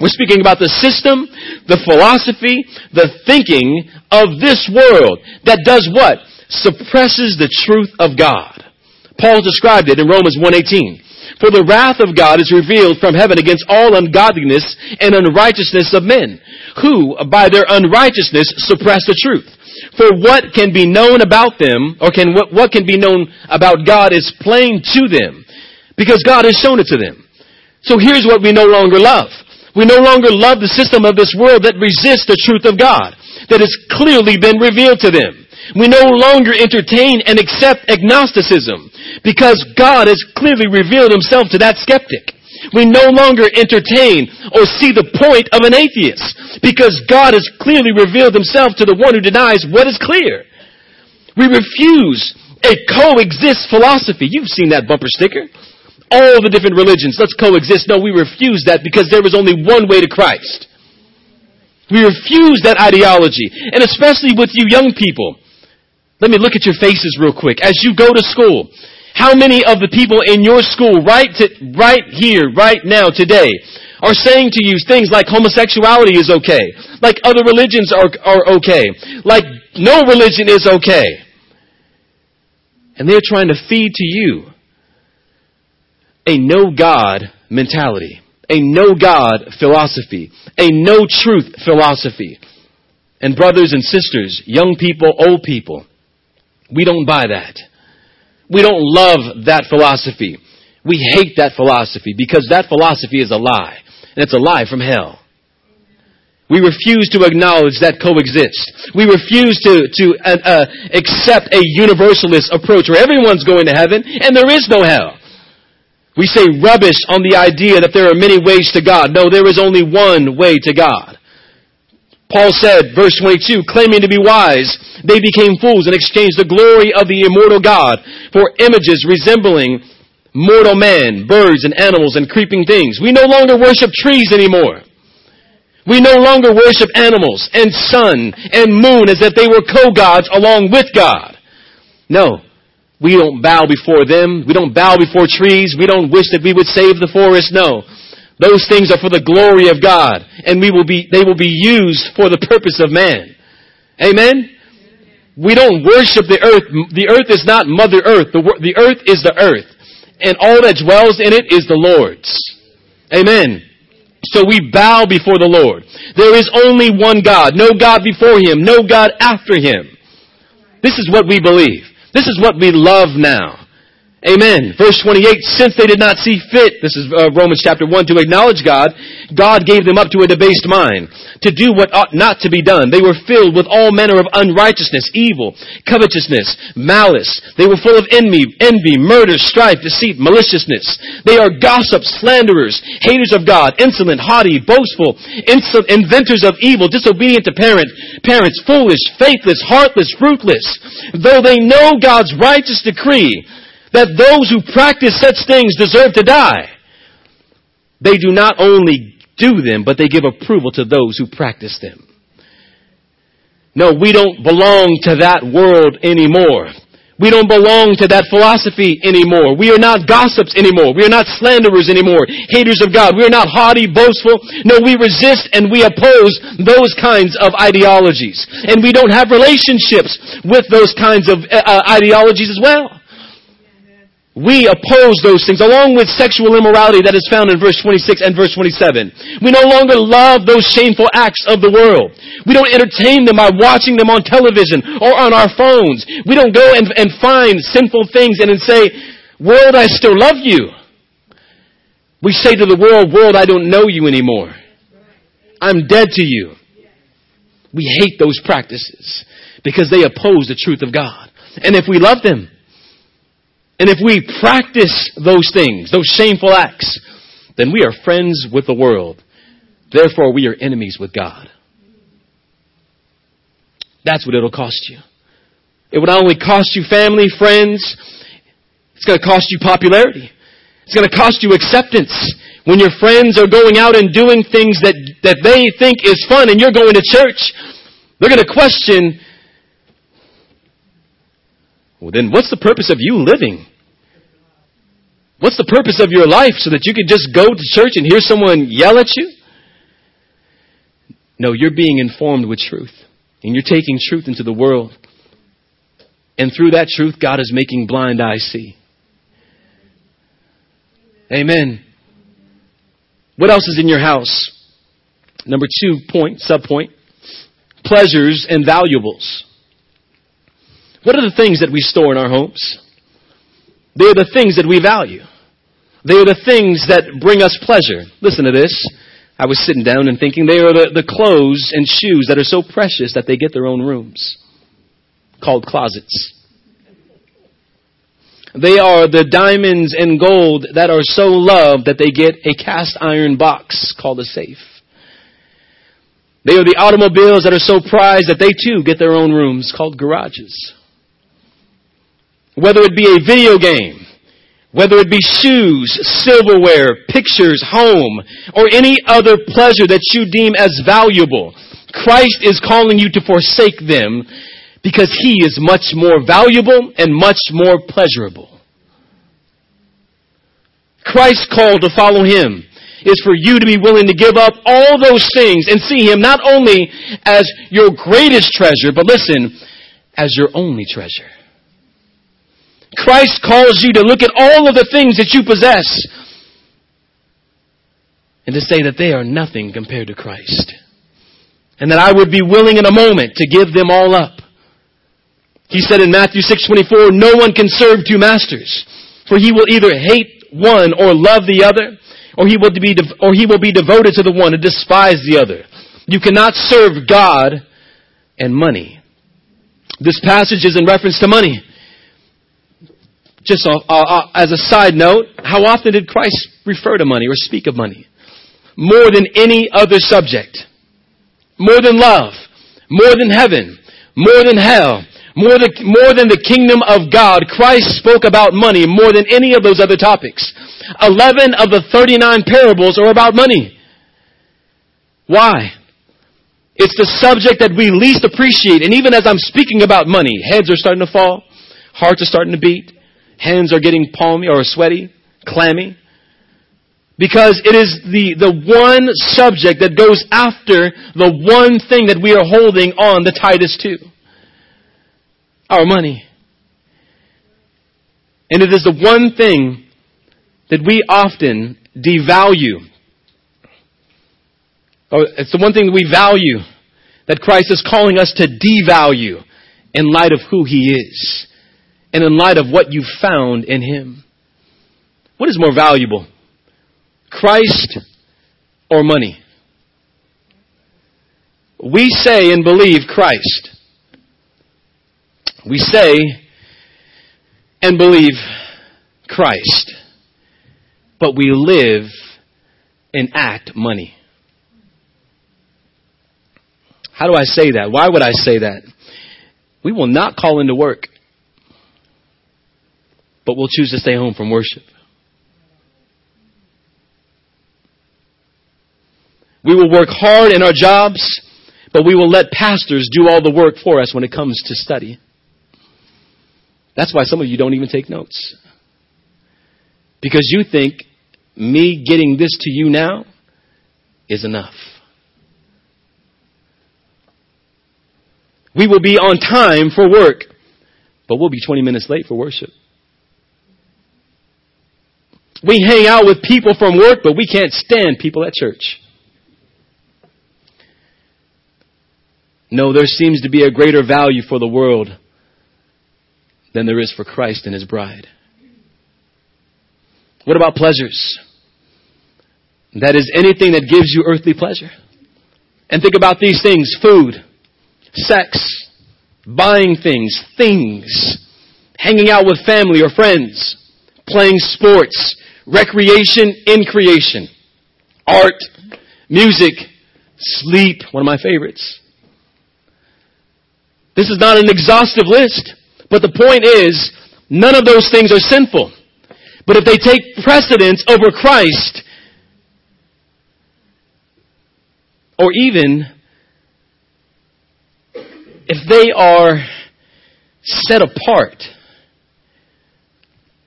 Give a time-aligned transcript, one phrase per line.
[0.01, 1.29] We're speaking about the system,
[1.69, 6.19] the philosophy, the thinking of this world that does what?
[6.49, 8.65] Suppresses the truth of God.
[9.21, 10.99] Paul described it in Romans 1:18.
[11.39, 14.65] For the wrath of God is revealed from heaven against all ungodliness
[14.99, 16.41] and unrighteousness of men,
[16.81, 19.47] who by their unrighteousness suppress the truth.
[19.97, 23.85] For what can be known about them, or can what, what can be known about
[23.85, 25.45] God is plain to them,
[25.95, 27.23] because God has shown it to them.
[27.81, 29.29] So here's what we no longer love.
[29.75, 33.15] We no longer love the system of this world that resists the truth of God,
[33.47, 35.47] that has clearly been revealed to them.
[35.77, 38.91] We no longer entertain and accept agnosticism,
[39.23, 42.35] because God has clearly revealed himself to that skeptic.
[42.75, 47.89] We no longer entertain or see the point of an atheist because God has clearly
[47.89, 50.45] revealed himself to the one who denies what is clear.
[51.33, 54.29] We refuse a coexist philosophy.
[54.29, 55.49] You've seen that bumper sticker.
[56.11, 57.87] All the different religions, let's coexist.
[57.87, 60.67] No, we refuse that because there is only one way to Christ.
[61.87, 63.47] We refuse that ideology.
[63.47, 65.39] And especially with you young people.
[66.19, 67.63] Let me look at your faces real quick.
[67.63, 68.69] As you go to school,
[69.15, 73.49] how many of the people in your school right to, right here, right now, today,
[74.03, 78.89] are saying to you things like homosexuality is okay, like other religions are, are okay,
[79.23, 79.45] like
[79.77, 81.05] no religion is okay.
[82.97, 84.51] And they're trying to feed to you
[86.25, 92.39] a no God mentality, a no God philosophy, a no truth philosophy.
[93.21, 95.85] And brothers and sisters, young people, old people,
[96.73, 97.59] we don't buy that.
[98.49, 100.37] We don't love that philosophy.
[100.83, 103.77] We hate that philosophy because that philosophy is a lie.
[104.15, 105.19] And it's a lie from hell.
[106.49, 108.91] We refuse to acknowledge that coexist.
[108.91, 114.03] We refuse to, to uh, uh, accept a universalist approach where everyone's going to heaven
[114.03, 115.20] and there is no hell.
[116.17, 119.15] We say rubbish on the idea that there are many ways to God.
[119.15, 121.17] No, there is only one way to God.
[122.31, 124.71] Paul said, verse 22, claiming to be wise,
[125.03, 127.99] they became fools and exchanged the glory of the immortal God
[128.31, 129.83] for images resembling
[130.33, 132.99] mortal man, birds and animals and creeping things.
[133.03, 134.83] We no longer worship trees anymore.
[135.87, 140.71] We no longer worship animals and sun and moon as if they were co-gods along
[140.71, 141.35] with God.
[142.07, 142.39] No.
[143.01, 144.45] We don't bow before them.
[144.45, 145.75] We don't bow before trees.
[145.77, 147.49] We don't wish that we would save the forest.
[147.49, 147.81] No.
[148.37, 151.49] Those things are for the glory of God, and we will be, they will be
[151.49, 153.37] used for the purpose of man.
[154.01, 154.49] Amen?
[155.37, 156.65] We don't worship the earth.
[156.93, 158.33] The earth is not Mother Earth.
[158.33, 159.69] The, the earth is the earth.
[160.21, 162.29] And all that dwells in it is the Lord's.
[163.13, 163.61] Amen.
[164.33, 165.85] So we bow before the Lord.
[166.17, 167.53] There is only one God.
[167.53, 168.61] No God before Him.
[168.61, 169.85] No God after Him.
[170.81, 171.90] This is what we believe.
[172.13, 173.60] This is what we love now.
[174.21, 174.77] Amen.
[174.77, 178.21] Verse 28, since they did not see fit, this is uh, Romans chapter 1, to
[178.21, 178.93] acknowledge God,
[179.33, 181.09] God gave them up to a debased mind,
[181.41, 182.93] to do what ought not to be done.
[182.93, 185.57] They were filled with all manner of unrighteousness, evil,
[185.89, 187.33] covetousness, malice.
[187.57, 191.25] They were full of envy, envy, murder, strife, deceit, maliciousness.
[191.25, 195.17] They are gossips, slanderers, haters of God, insolent, haughty, boastful,
[195.89, 197.89] inventors of evil, disobedient to parent,
[198.21, 200.61] parents, foolish, faithless, heartless, fruitless.
[201.17, 203.41] Though they know God's righteous decree,
[203.93, 206.69] that those who practice such things deserve to die.
[207.99, 212.07] They do not only do them, but they give approval to those who practice them.
[213.73, 216.73] No, we don't belong to that world anymore.
[217.21, 219.53] We don't belong to that philosophy anymore.
[219.53, 220.97] We are not gossips anymore.
[220.97, 222.25] We are not slanderers anymore.
[222.49, 223.13] Haters of God.
[223.13, 224.41] We are not haughty, boastful.
[224.65, 228.41] No, we resist and we oppose those kinds of ideologies.
[228.65, 233.00] And we don't have relationships with those kinds of uh, ideologies as well.
[234.31, 238.31] We oppose those things along with sexual immorality that is found in verse 26 and
[238.31, 239.43] verse 27.
[239.43, 242.15] We no longer love those shameful acts of the world.
[242.47, 246.07] We don't entertain them by watching them on television or on our phones.
[246.23, 248.95] We don't go and, and find sinful things and then say,
[249.35, 250.71] world, I still love you.
[252.23, 254.55] We say to the world, world, I don't know you anymore.
[255.59, 256.55] I'm dead to you.
[257.73, 259.25] We hate those practices
[259.63, 261.31] because they oppose the truth of God.
[261.63, 262.50] And if we love them,
[263.81, 267.01] and if we practice those things, those shameful acts,
[267.57, 269.23] then we are friends with the world.
[269.91, 271.49] Therefore, we are enemies with God.
[274.05, 274.99] That's what it'll cost you.
[275.89, 277.81] It will not only cost you family, friends,
[278.93, 280.29] it's going to cost you popularity.
[280.85, 282.13] It's going to cost you acceptance.
[282.65, 286.51] When your friends are going out and doing things that, that they think is fun
[286.51, 287.51] and you're going to church,
[288.19, 289.19] they're going to question,
[291.99, 293.65] well then what's the purpose of you living?
[295.41, 298.05] What's the purpose of your life so that you can just go to church and
[298.05, 299.33] hear someone yell at you?
[301.39, 302.93] No, you're being informed with truth.
[303.43, 304.95] And you're taking truth into the world.
[306.37, 308.75] And through that truth, God is making blind eyes see.
[311.33, 311.83] Amen.
[313.35, 314.51] What else is in your house?
[315.47, 316.91] Number two point, sub point.
[317.83, 319.43] Pleasures and valuables.
[321.03, 322.77] What are the things that we store in our homes?
[323.95, 325.21] They are the things that we value.
[326.03, 328.09] They are the things that bring us pleasure.
[328.21, 328.73] Listen to this.
[329.37, 332.43] I was sitting down and thinking they are the, the clothes and shoes that are
[332.43, 334.37] so precious that they get their own rooms
[335.43, 336.37] called closets.
[338.53, 342.97] They are the diamonds and gold that are so loved that they get a cast
[342.99, 344.59] iron box called a safe.
[346.43, 349.73] They are the automobiles that are so prized that they too get their own rooms
[349.75, 350.73] called garages.
[352.55, 354.00] Whether it be a video game,
[354.71, 355.91] whether it be shoes,
[356.23, 358.21] silverware, pictures, home,
[358.55, 361.53] or any other pleasure that you deem as valuable,
[361.91, 364.23] Christ is calling you to forsake them
[364.83, 368.47] because He is much more valuable and much more pleasurable.
[371.03, 372.63] Christ's call to follow Him
[373.03, 376.21] is for you to be willing to give up all those things and see Him
[376.21, 376.89] not only
[377.25, 379.51] as your greatest treasure, but listen,
[380.15, 381.29] as your only treasure.
[382.97, 385.87] Christ calls you to look at all of the things that you possess
[388.45, 390.73] and to say that they are nothing compared to Christ.
[391.79, 394.37] And that I would be willing in a moment to give them all up.
[395.69, 398.85] He said in Matthew 6:24, "No one can serve two masters,
[399.27, 401.97] for he will either hate one or love the other,
[402.37, 405.39] or he will be or he will be devoted to the one and despise the
[405.39, 405.65] other.
[406.07, 407.63] You cannot serve God
[408.37, 408.99] and money."
[409.99, 411.63] This passage is in reference to money.
[413.43, 417.33] Just uh, uh, as a side note, how often did Christ refer to money or
[417.33, 418.07] speak of money?
[418.77, 420.57] More than any other subject.
[421.57, 422.33] More than love.
[422.89, 423.79] More than heaven.
[424.15, 425.05] More than hell.
[425.35, 429.55] More than, more than the kingdom of God, Christ spoke about money more than any
[429.55, 430.51] of those other topics.
[430.99, 433.79] Eleven of the 39 parables are about money.
[435.27, 435.71] Why?
[436.75, 438.83] It's the subject that we least appreciate.
[438.83, 441.47] And even as I'm speaking about money, heads are starting to fall,
[441.95, 442.91] hearts are starting to beat,
[443.41, 445.11] hands are getting palmy or sweaty,
[445.45, 445.97] clammy.
[447.17, 452.33] Because it is the, the one subject that goes after the one thing that we
[452.33, 453.97] are holding on the tightest to
[455.69, 456.23] our money.
[458.49, 459.85] And it is the one thing
[460.69, 462.89] that we often devalue.
[465.11, 466.59] Or it's the one thing that we value
[467.27, 469.43] that Christ is calling us to devalue
[469.93, 471.47] in light of who He is
[472.13, 474.23] and in light of what you found in Him.
[475.37, 476.27] What is more valuable?
[477.29, 477.99] Christ
[478.89, 479.37] or money?
[481.83, 483.69] We say and believe Christ.
[485.67, 486.15] We say
[487.81, 488.33] and believe
[489.27, 489.91] Christ,
[491.19, 492.03] but we live
[493.13, 494.13] and act money.
[497.13, 497.91] How do I say that?
[497.91, 498.81] Why would I say that?
[499.83, 501.07] We will not call into work,
[503.45, 504.83] but we'll choose to stay home from worship.
[509.63, 511.41] We will work hard in our jobs,
[511.93, 514.75] but we will let pastors do all the work for us when it comes to
[514.75, 515.19] study.
[516.95, 518.55] That's why some of you don't even take notes.
[520.21, 521.01] Because you think
[521.55, 523.25] me getting this to you now
[524.29, 524.73] is enough.
[528.75, 530.43] We will be on time for work,
[531.27, 532.69] but we'll be 20 minutes late for worship.
[535.65, 538.99] We hang out with people from work, but we can't stand people at church.
[542.71, 545.09] No, there seems to be a greater value for the world
[546.73, 548.27] than there is for Christ and His bride.
[550.45, 551.39] What about pleasures?
[552.93, 554.89] That is anything that gives you earthly pleasure.
[555.89, 557.35] And think about these things food,
[558.13, 558.89] sex,
[559.45, 561.37] buying things, things,
[561.97, 563.75] hanging out with family or friends,
[564.27, 565.35] playing sports,
[565.71, 567.47] recreation in creation,
[568.27, 568.59] art,
[569.29, 569.73] music,
[570.37, 571.99] sleep, one of my favorites.
[574.15, 575.73] This is not an exhaustive list.
[576.09, 577.11] But the point is,
[577.49, 578.91] none of those things are sinful.
[579.65, 582.03] But if they take precedence over Christ,
[585.39, 586.05] or even
[588.67, 589.65] if they are
[590.63, 591.63] set apart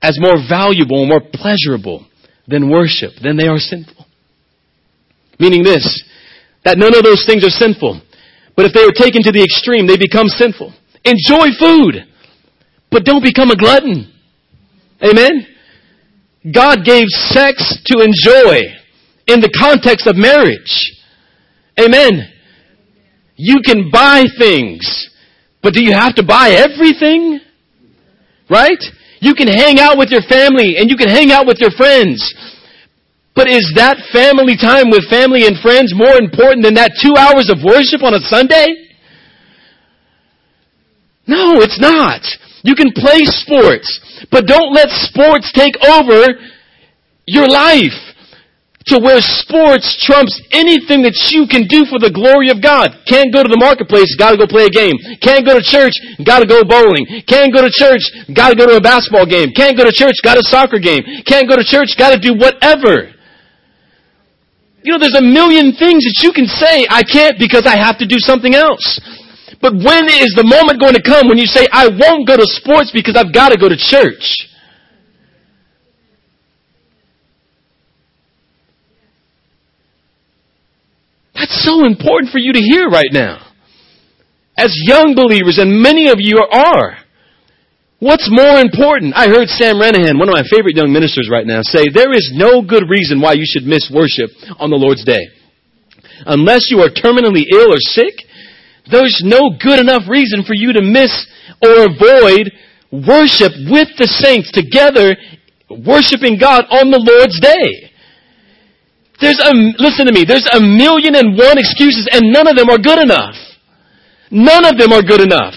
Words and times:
as 0.05 0.19
more 0.21 0.37
valuable 0.47 1.01
and 1.01 1.09
more 1.09 1.25
pleasurable 1.33 2.05
than 2.47 2.69
worship, 2.69 3.11
then 3.23 3.37
they 3.37 3.47
are 3.47 3.57
sinful. 3.57 4.05
Meaning 5.39 5.63
this, 5.63 6.03
that 6.63 6.77
none 6.77 6.93
of 6.95 7.03
those 7.03 7.25
things 7.25 7.43
are 7.43 7.49
sinful. 7.49 8.01
But 8.55 8.65
if 8.65 8.73
they 8.73 8.83
are 8.85 8.93
taken 8.93 9.23
to 9.23 9.31
the 9.31 9.43
extreme, 9.43 9.87
they 9.87 9.97
become 9.97 10.27
sinful. 10.27 10.73
Enjoy 11.03 11.49
food. 11.57 12.05
But 12.91 13.03
don't 13.03 13.23
become 13.23 13.49
a 13.49 13.57
glutton. 13.57 14.13
Amen? 15.01 15.47
God 16.53 16.85
gave 16.85 17.07
sex 17.09 17.81
to 17.87 17.99
enjoy 17.99 18.61
in 19.27 19.41
the 19.41 19.49
context 19.59 20.05
of 20.05 20.15
marriage. 20.15 20.93
Amen. 21.79 22.31
You 23.35 23.59
can 23.65 23.89
buy 23.91 24.23
things, 24.37 25.09
But 25.61 25.73
do 25.73 25.83
you 25.83 25.93
have 25.93 26.13
to 26.15 26.23
buy 26.23 26.51
everything? 26.51 27.39
Right? 28.47 28.81
You 29.25 29.33
can 29.33 29.49
hang 29.49 29.79
out 29.81 29.97
with 29.97 30.13
your 30.13 30.21
family 30.21 30.77
and 30.77 30.85
you 30.85 30.95
can 30.95 31.09
hang 31.09 31.31
out 31.31 31.47
with 31.49 31.57
your 31.57 31.73
friends. 31.73 32.21
But 33.33 33.49
is 33.49 33.73
that 33.73 33.97
family 34.13 34.53
time 34.53 34.93
with 34.93 35.09
family 35.09 35.49
and 35.49 35.57
friends 35.57 35.97
more 35.97 36.21
important 36.21 36.61
than 36.61 36.77
that 36.77 36.93
two 37.01 37.17
hours 37.17 37.49
of 37.49 37.65
worship 37.65 38.05
on 38.05 38.13
a 38.13 38.21
Sunday? 38.21 38.69
No, 41.25 41.57
it's 41.57 41.81
not. 41.81 42.21
You 42.61 42.77
can 42.77 42.93
play 42.93 43.25
sports, 43.25 43.89
but 44.29 44.45
don't 44.45 44.69
let 44.69 44.93
sports 44.93 45.49
take 45.57 45.73
over 45.81 46.37
your 47.25 47.49
life 47.49 48.04
to 48.85 49.01
where 49.01 49.17
sports 49.17 49.97
trumps 49.97 50.37
anything 50.53 51.01
that 51.01 51.17
you 51.33 51.49
can 51.49 51.65
do 51.65 51.89
for 51.89 51.97
the 51.97 52.13
glory 52.13 52.53
of 52.53 52.61
God. 52.61 52.93
Can't 53.09 53.33
go 53.33 53.41
to 53.41 53.49
the 53.49 53.57
marketplace, 53.57 54.13
gotta 54.13 54.37
go 54.37 54.45
play 54.45 54.69
a 54.69 54.73
game. 54.73 54.93
Can't 55.25 55.41
go 55.41 55.57
to 55.57 55.63
church, 55.65 55.97
gotta 56.21 56.45
go 56.45 56.61
bowling. 56.61 57.25
Can't 57.25 57.49
go 57.49 57.65
to 57.65 57.73
church, 57.73 58.05
gotta 58.29 58.53
go 58.53 58.69
to 58.69 58.77
a 58.77 58.83
basketball 58.83 59.25
game. 59.25 59.49
Can't 59.57 59.73
go 59.73 59.89
to 59.89 59.93
church, 59.93 60.21
got 60.21 60.37
a 60.37 60.45
soccer 60.45 60.77
game. 60.77 61.01
Can't 61.25 61.49
go 61.49 61.57
to 61.57 61.65
church, 61.65 61.97
gotta 61.97 62.21
do 62.21 62.37
whatever. 62.37 63.09
You 64.85 64.93
know, 64.93 65.01
there's 65.01 65.17
a 65.17 65.25
million 65.25 65.73
things 65.73 66.05
that 66.05 66.21
you 66.21 66.29
can 66.29 66.45
say, 66.45 66.85
I 66.85 67.01
can't 67.01 67.41
because 67.41 67.65
I 67.65 67.73
have 67.73 67.97
to 67.97 68.05
do 68.05 68.21
something 68.21 68.53
else. 68.53 69.01
But 69.57 69.73
when 69.73 70.05
is 70.05 70.37
the 70.37 70.45
moment 70.45 70.77
going 70.77 70.93
to 70.93 71.01
come 71.01 71.25
when 71.25 71.41
you 71.41 71.49
say, 71.49 71.65
I 71.73 71.89
won't 71.89 72.29
go 72.29 72.37
to 72.37 72.45
sports 72.45 72.93
because 72.93 73.17
I've 73.17 73.33
got 73.33 73.49
to 73.49 73.57
go 73.57 73.65
to 73.65 73.73
church? 73.73 74.45
That's 81.45 81.61
so 81.61 81.85
important 81.85 82.31
for 82.31 82.41
you 82.41 82.53
to 82.53 82.59
hear 82.59 82.89
right 82.89 83.13
now. 83.13 83.37
As 84.57 84.73
young 84.81 85.13
believers, 85.13 85.61
and 85.61 85.77
many 85.77 86.09
of 86.09 86.17
you 86.17 86.41
are, 86.41 86.97
what's 87.99 88.25
more 88.33 88.57
important? 88.57 89.13
I 89.13 89.29
heard 89.29 89.45
Sam 89.53 89.77
Ranahan, 89.77 90.17
one 90.17 90.25
of 90.25 90.33
my 90.33 90.41
favorite 90.49 90.73
young 90.73 90.89
ministers 90.89 91.29
right 91.29 91.45
now, 91.45 91.61
say, 91.61 91.85
there 91.93 92.09
is 92.17 92.33
no 92.33 92.65
good 92.65 92.89
reason 92.89 93.21
why 93.21 93.33
you 93.37 93.45
should 93.45 93.61
miss 93.61 93.93
worship 93.93 94.33
on 94.57 94.73
the 94.73 94.81
Lord's 94.81 95.05
day. 95.05 95.21
Unless 96.25 96.73
you 96.73 96.81
are 96.81 96.89
terminally 96.89 97.45
ill 97.45 97.69
or 97.69 97.77
sick, 97.93 98.25
there's 98.89 99.21
no 99.21 99.53
good 99.61 99.77
enough 99.77 100.09
reason 100.09 100.41
for 100.49 100.57
you 100.57 100.73
to 100.73 100.81
miss 100.81 101.13
or 101.61 101.93
avoid 101.93 102.49
worship 102.89 103.53
with 103.69 103.93
the 104.01 104.09
saints 104.09 104.49
together, 104.49 105.13
worshiping 105.69 106.41
God 106.41 106.65
on 106.73 106.89
the 106.89 107.05
Lord's 107.05 107.37
day. 107.37 107.93
There's 109.19 109.39
a, 109.39 109.51
listen 109.79 110.07
to 110.07 110.13
me, 110.13 110.25
there's 110.27 110.47
a 110.51 110.59
million 110.59 111.15
and 111.15 111.37
one 111.37 111.57
excuses 111.57 112.07
and 112.11 112.31
none 112.31 112.47
of 112.47 112.55
them 112.55 112.69
are 112.69 112.77
good 112.77 112.99
enough. 112.99 113.35
None 114.31 114.65
of 114.65 114.77
them 114.77 114.91
are 114.91 115.01
good 115.01 115.21
enough. 115.21 115.55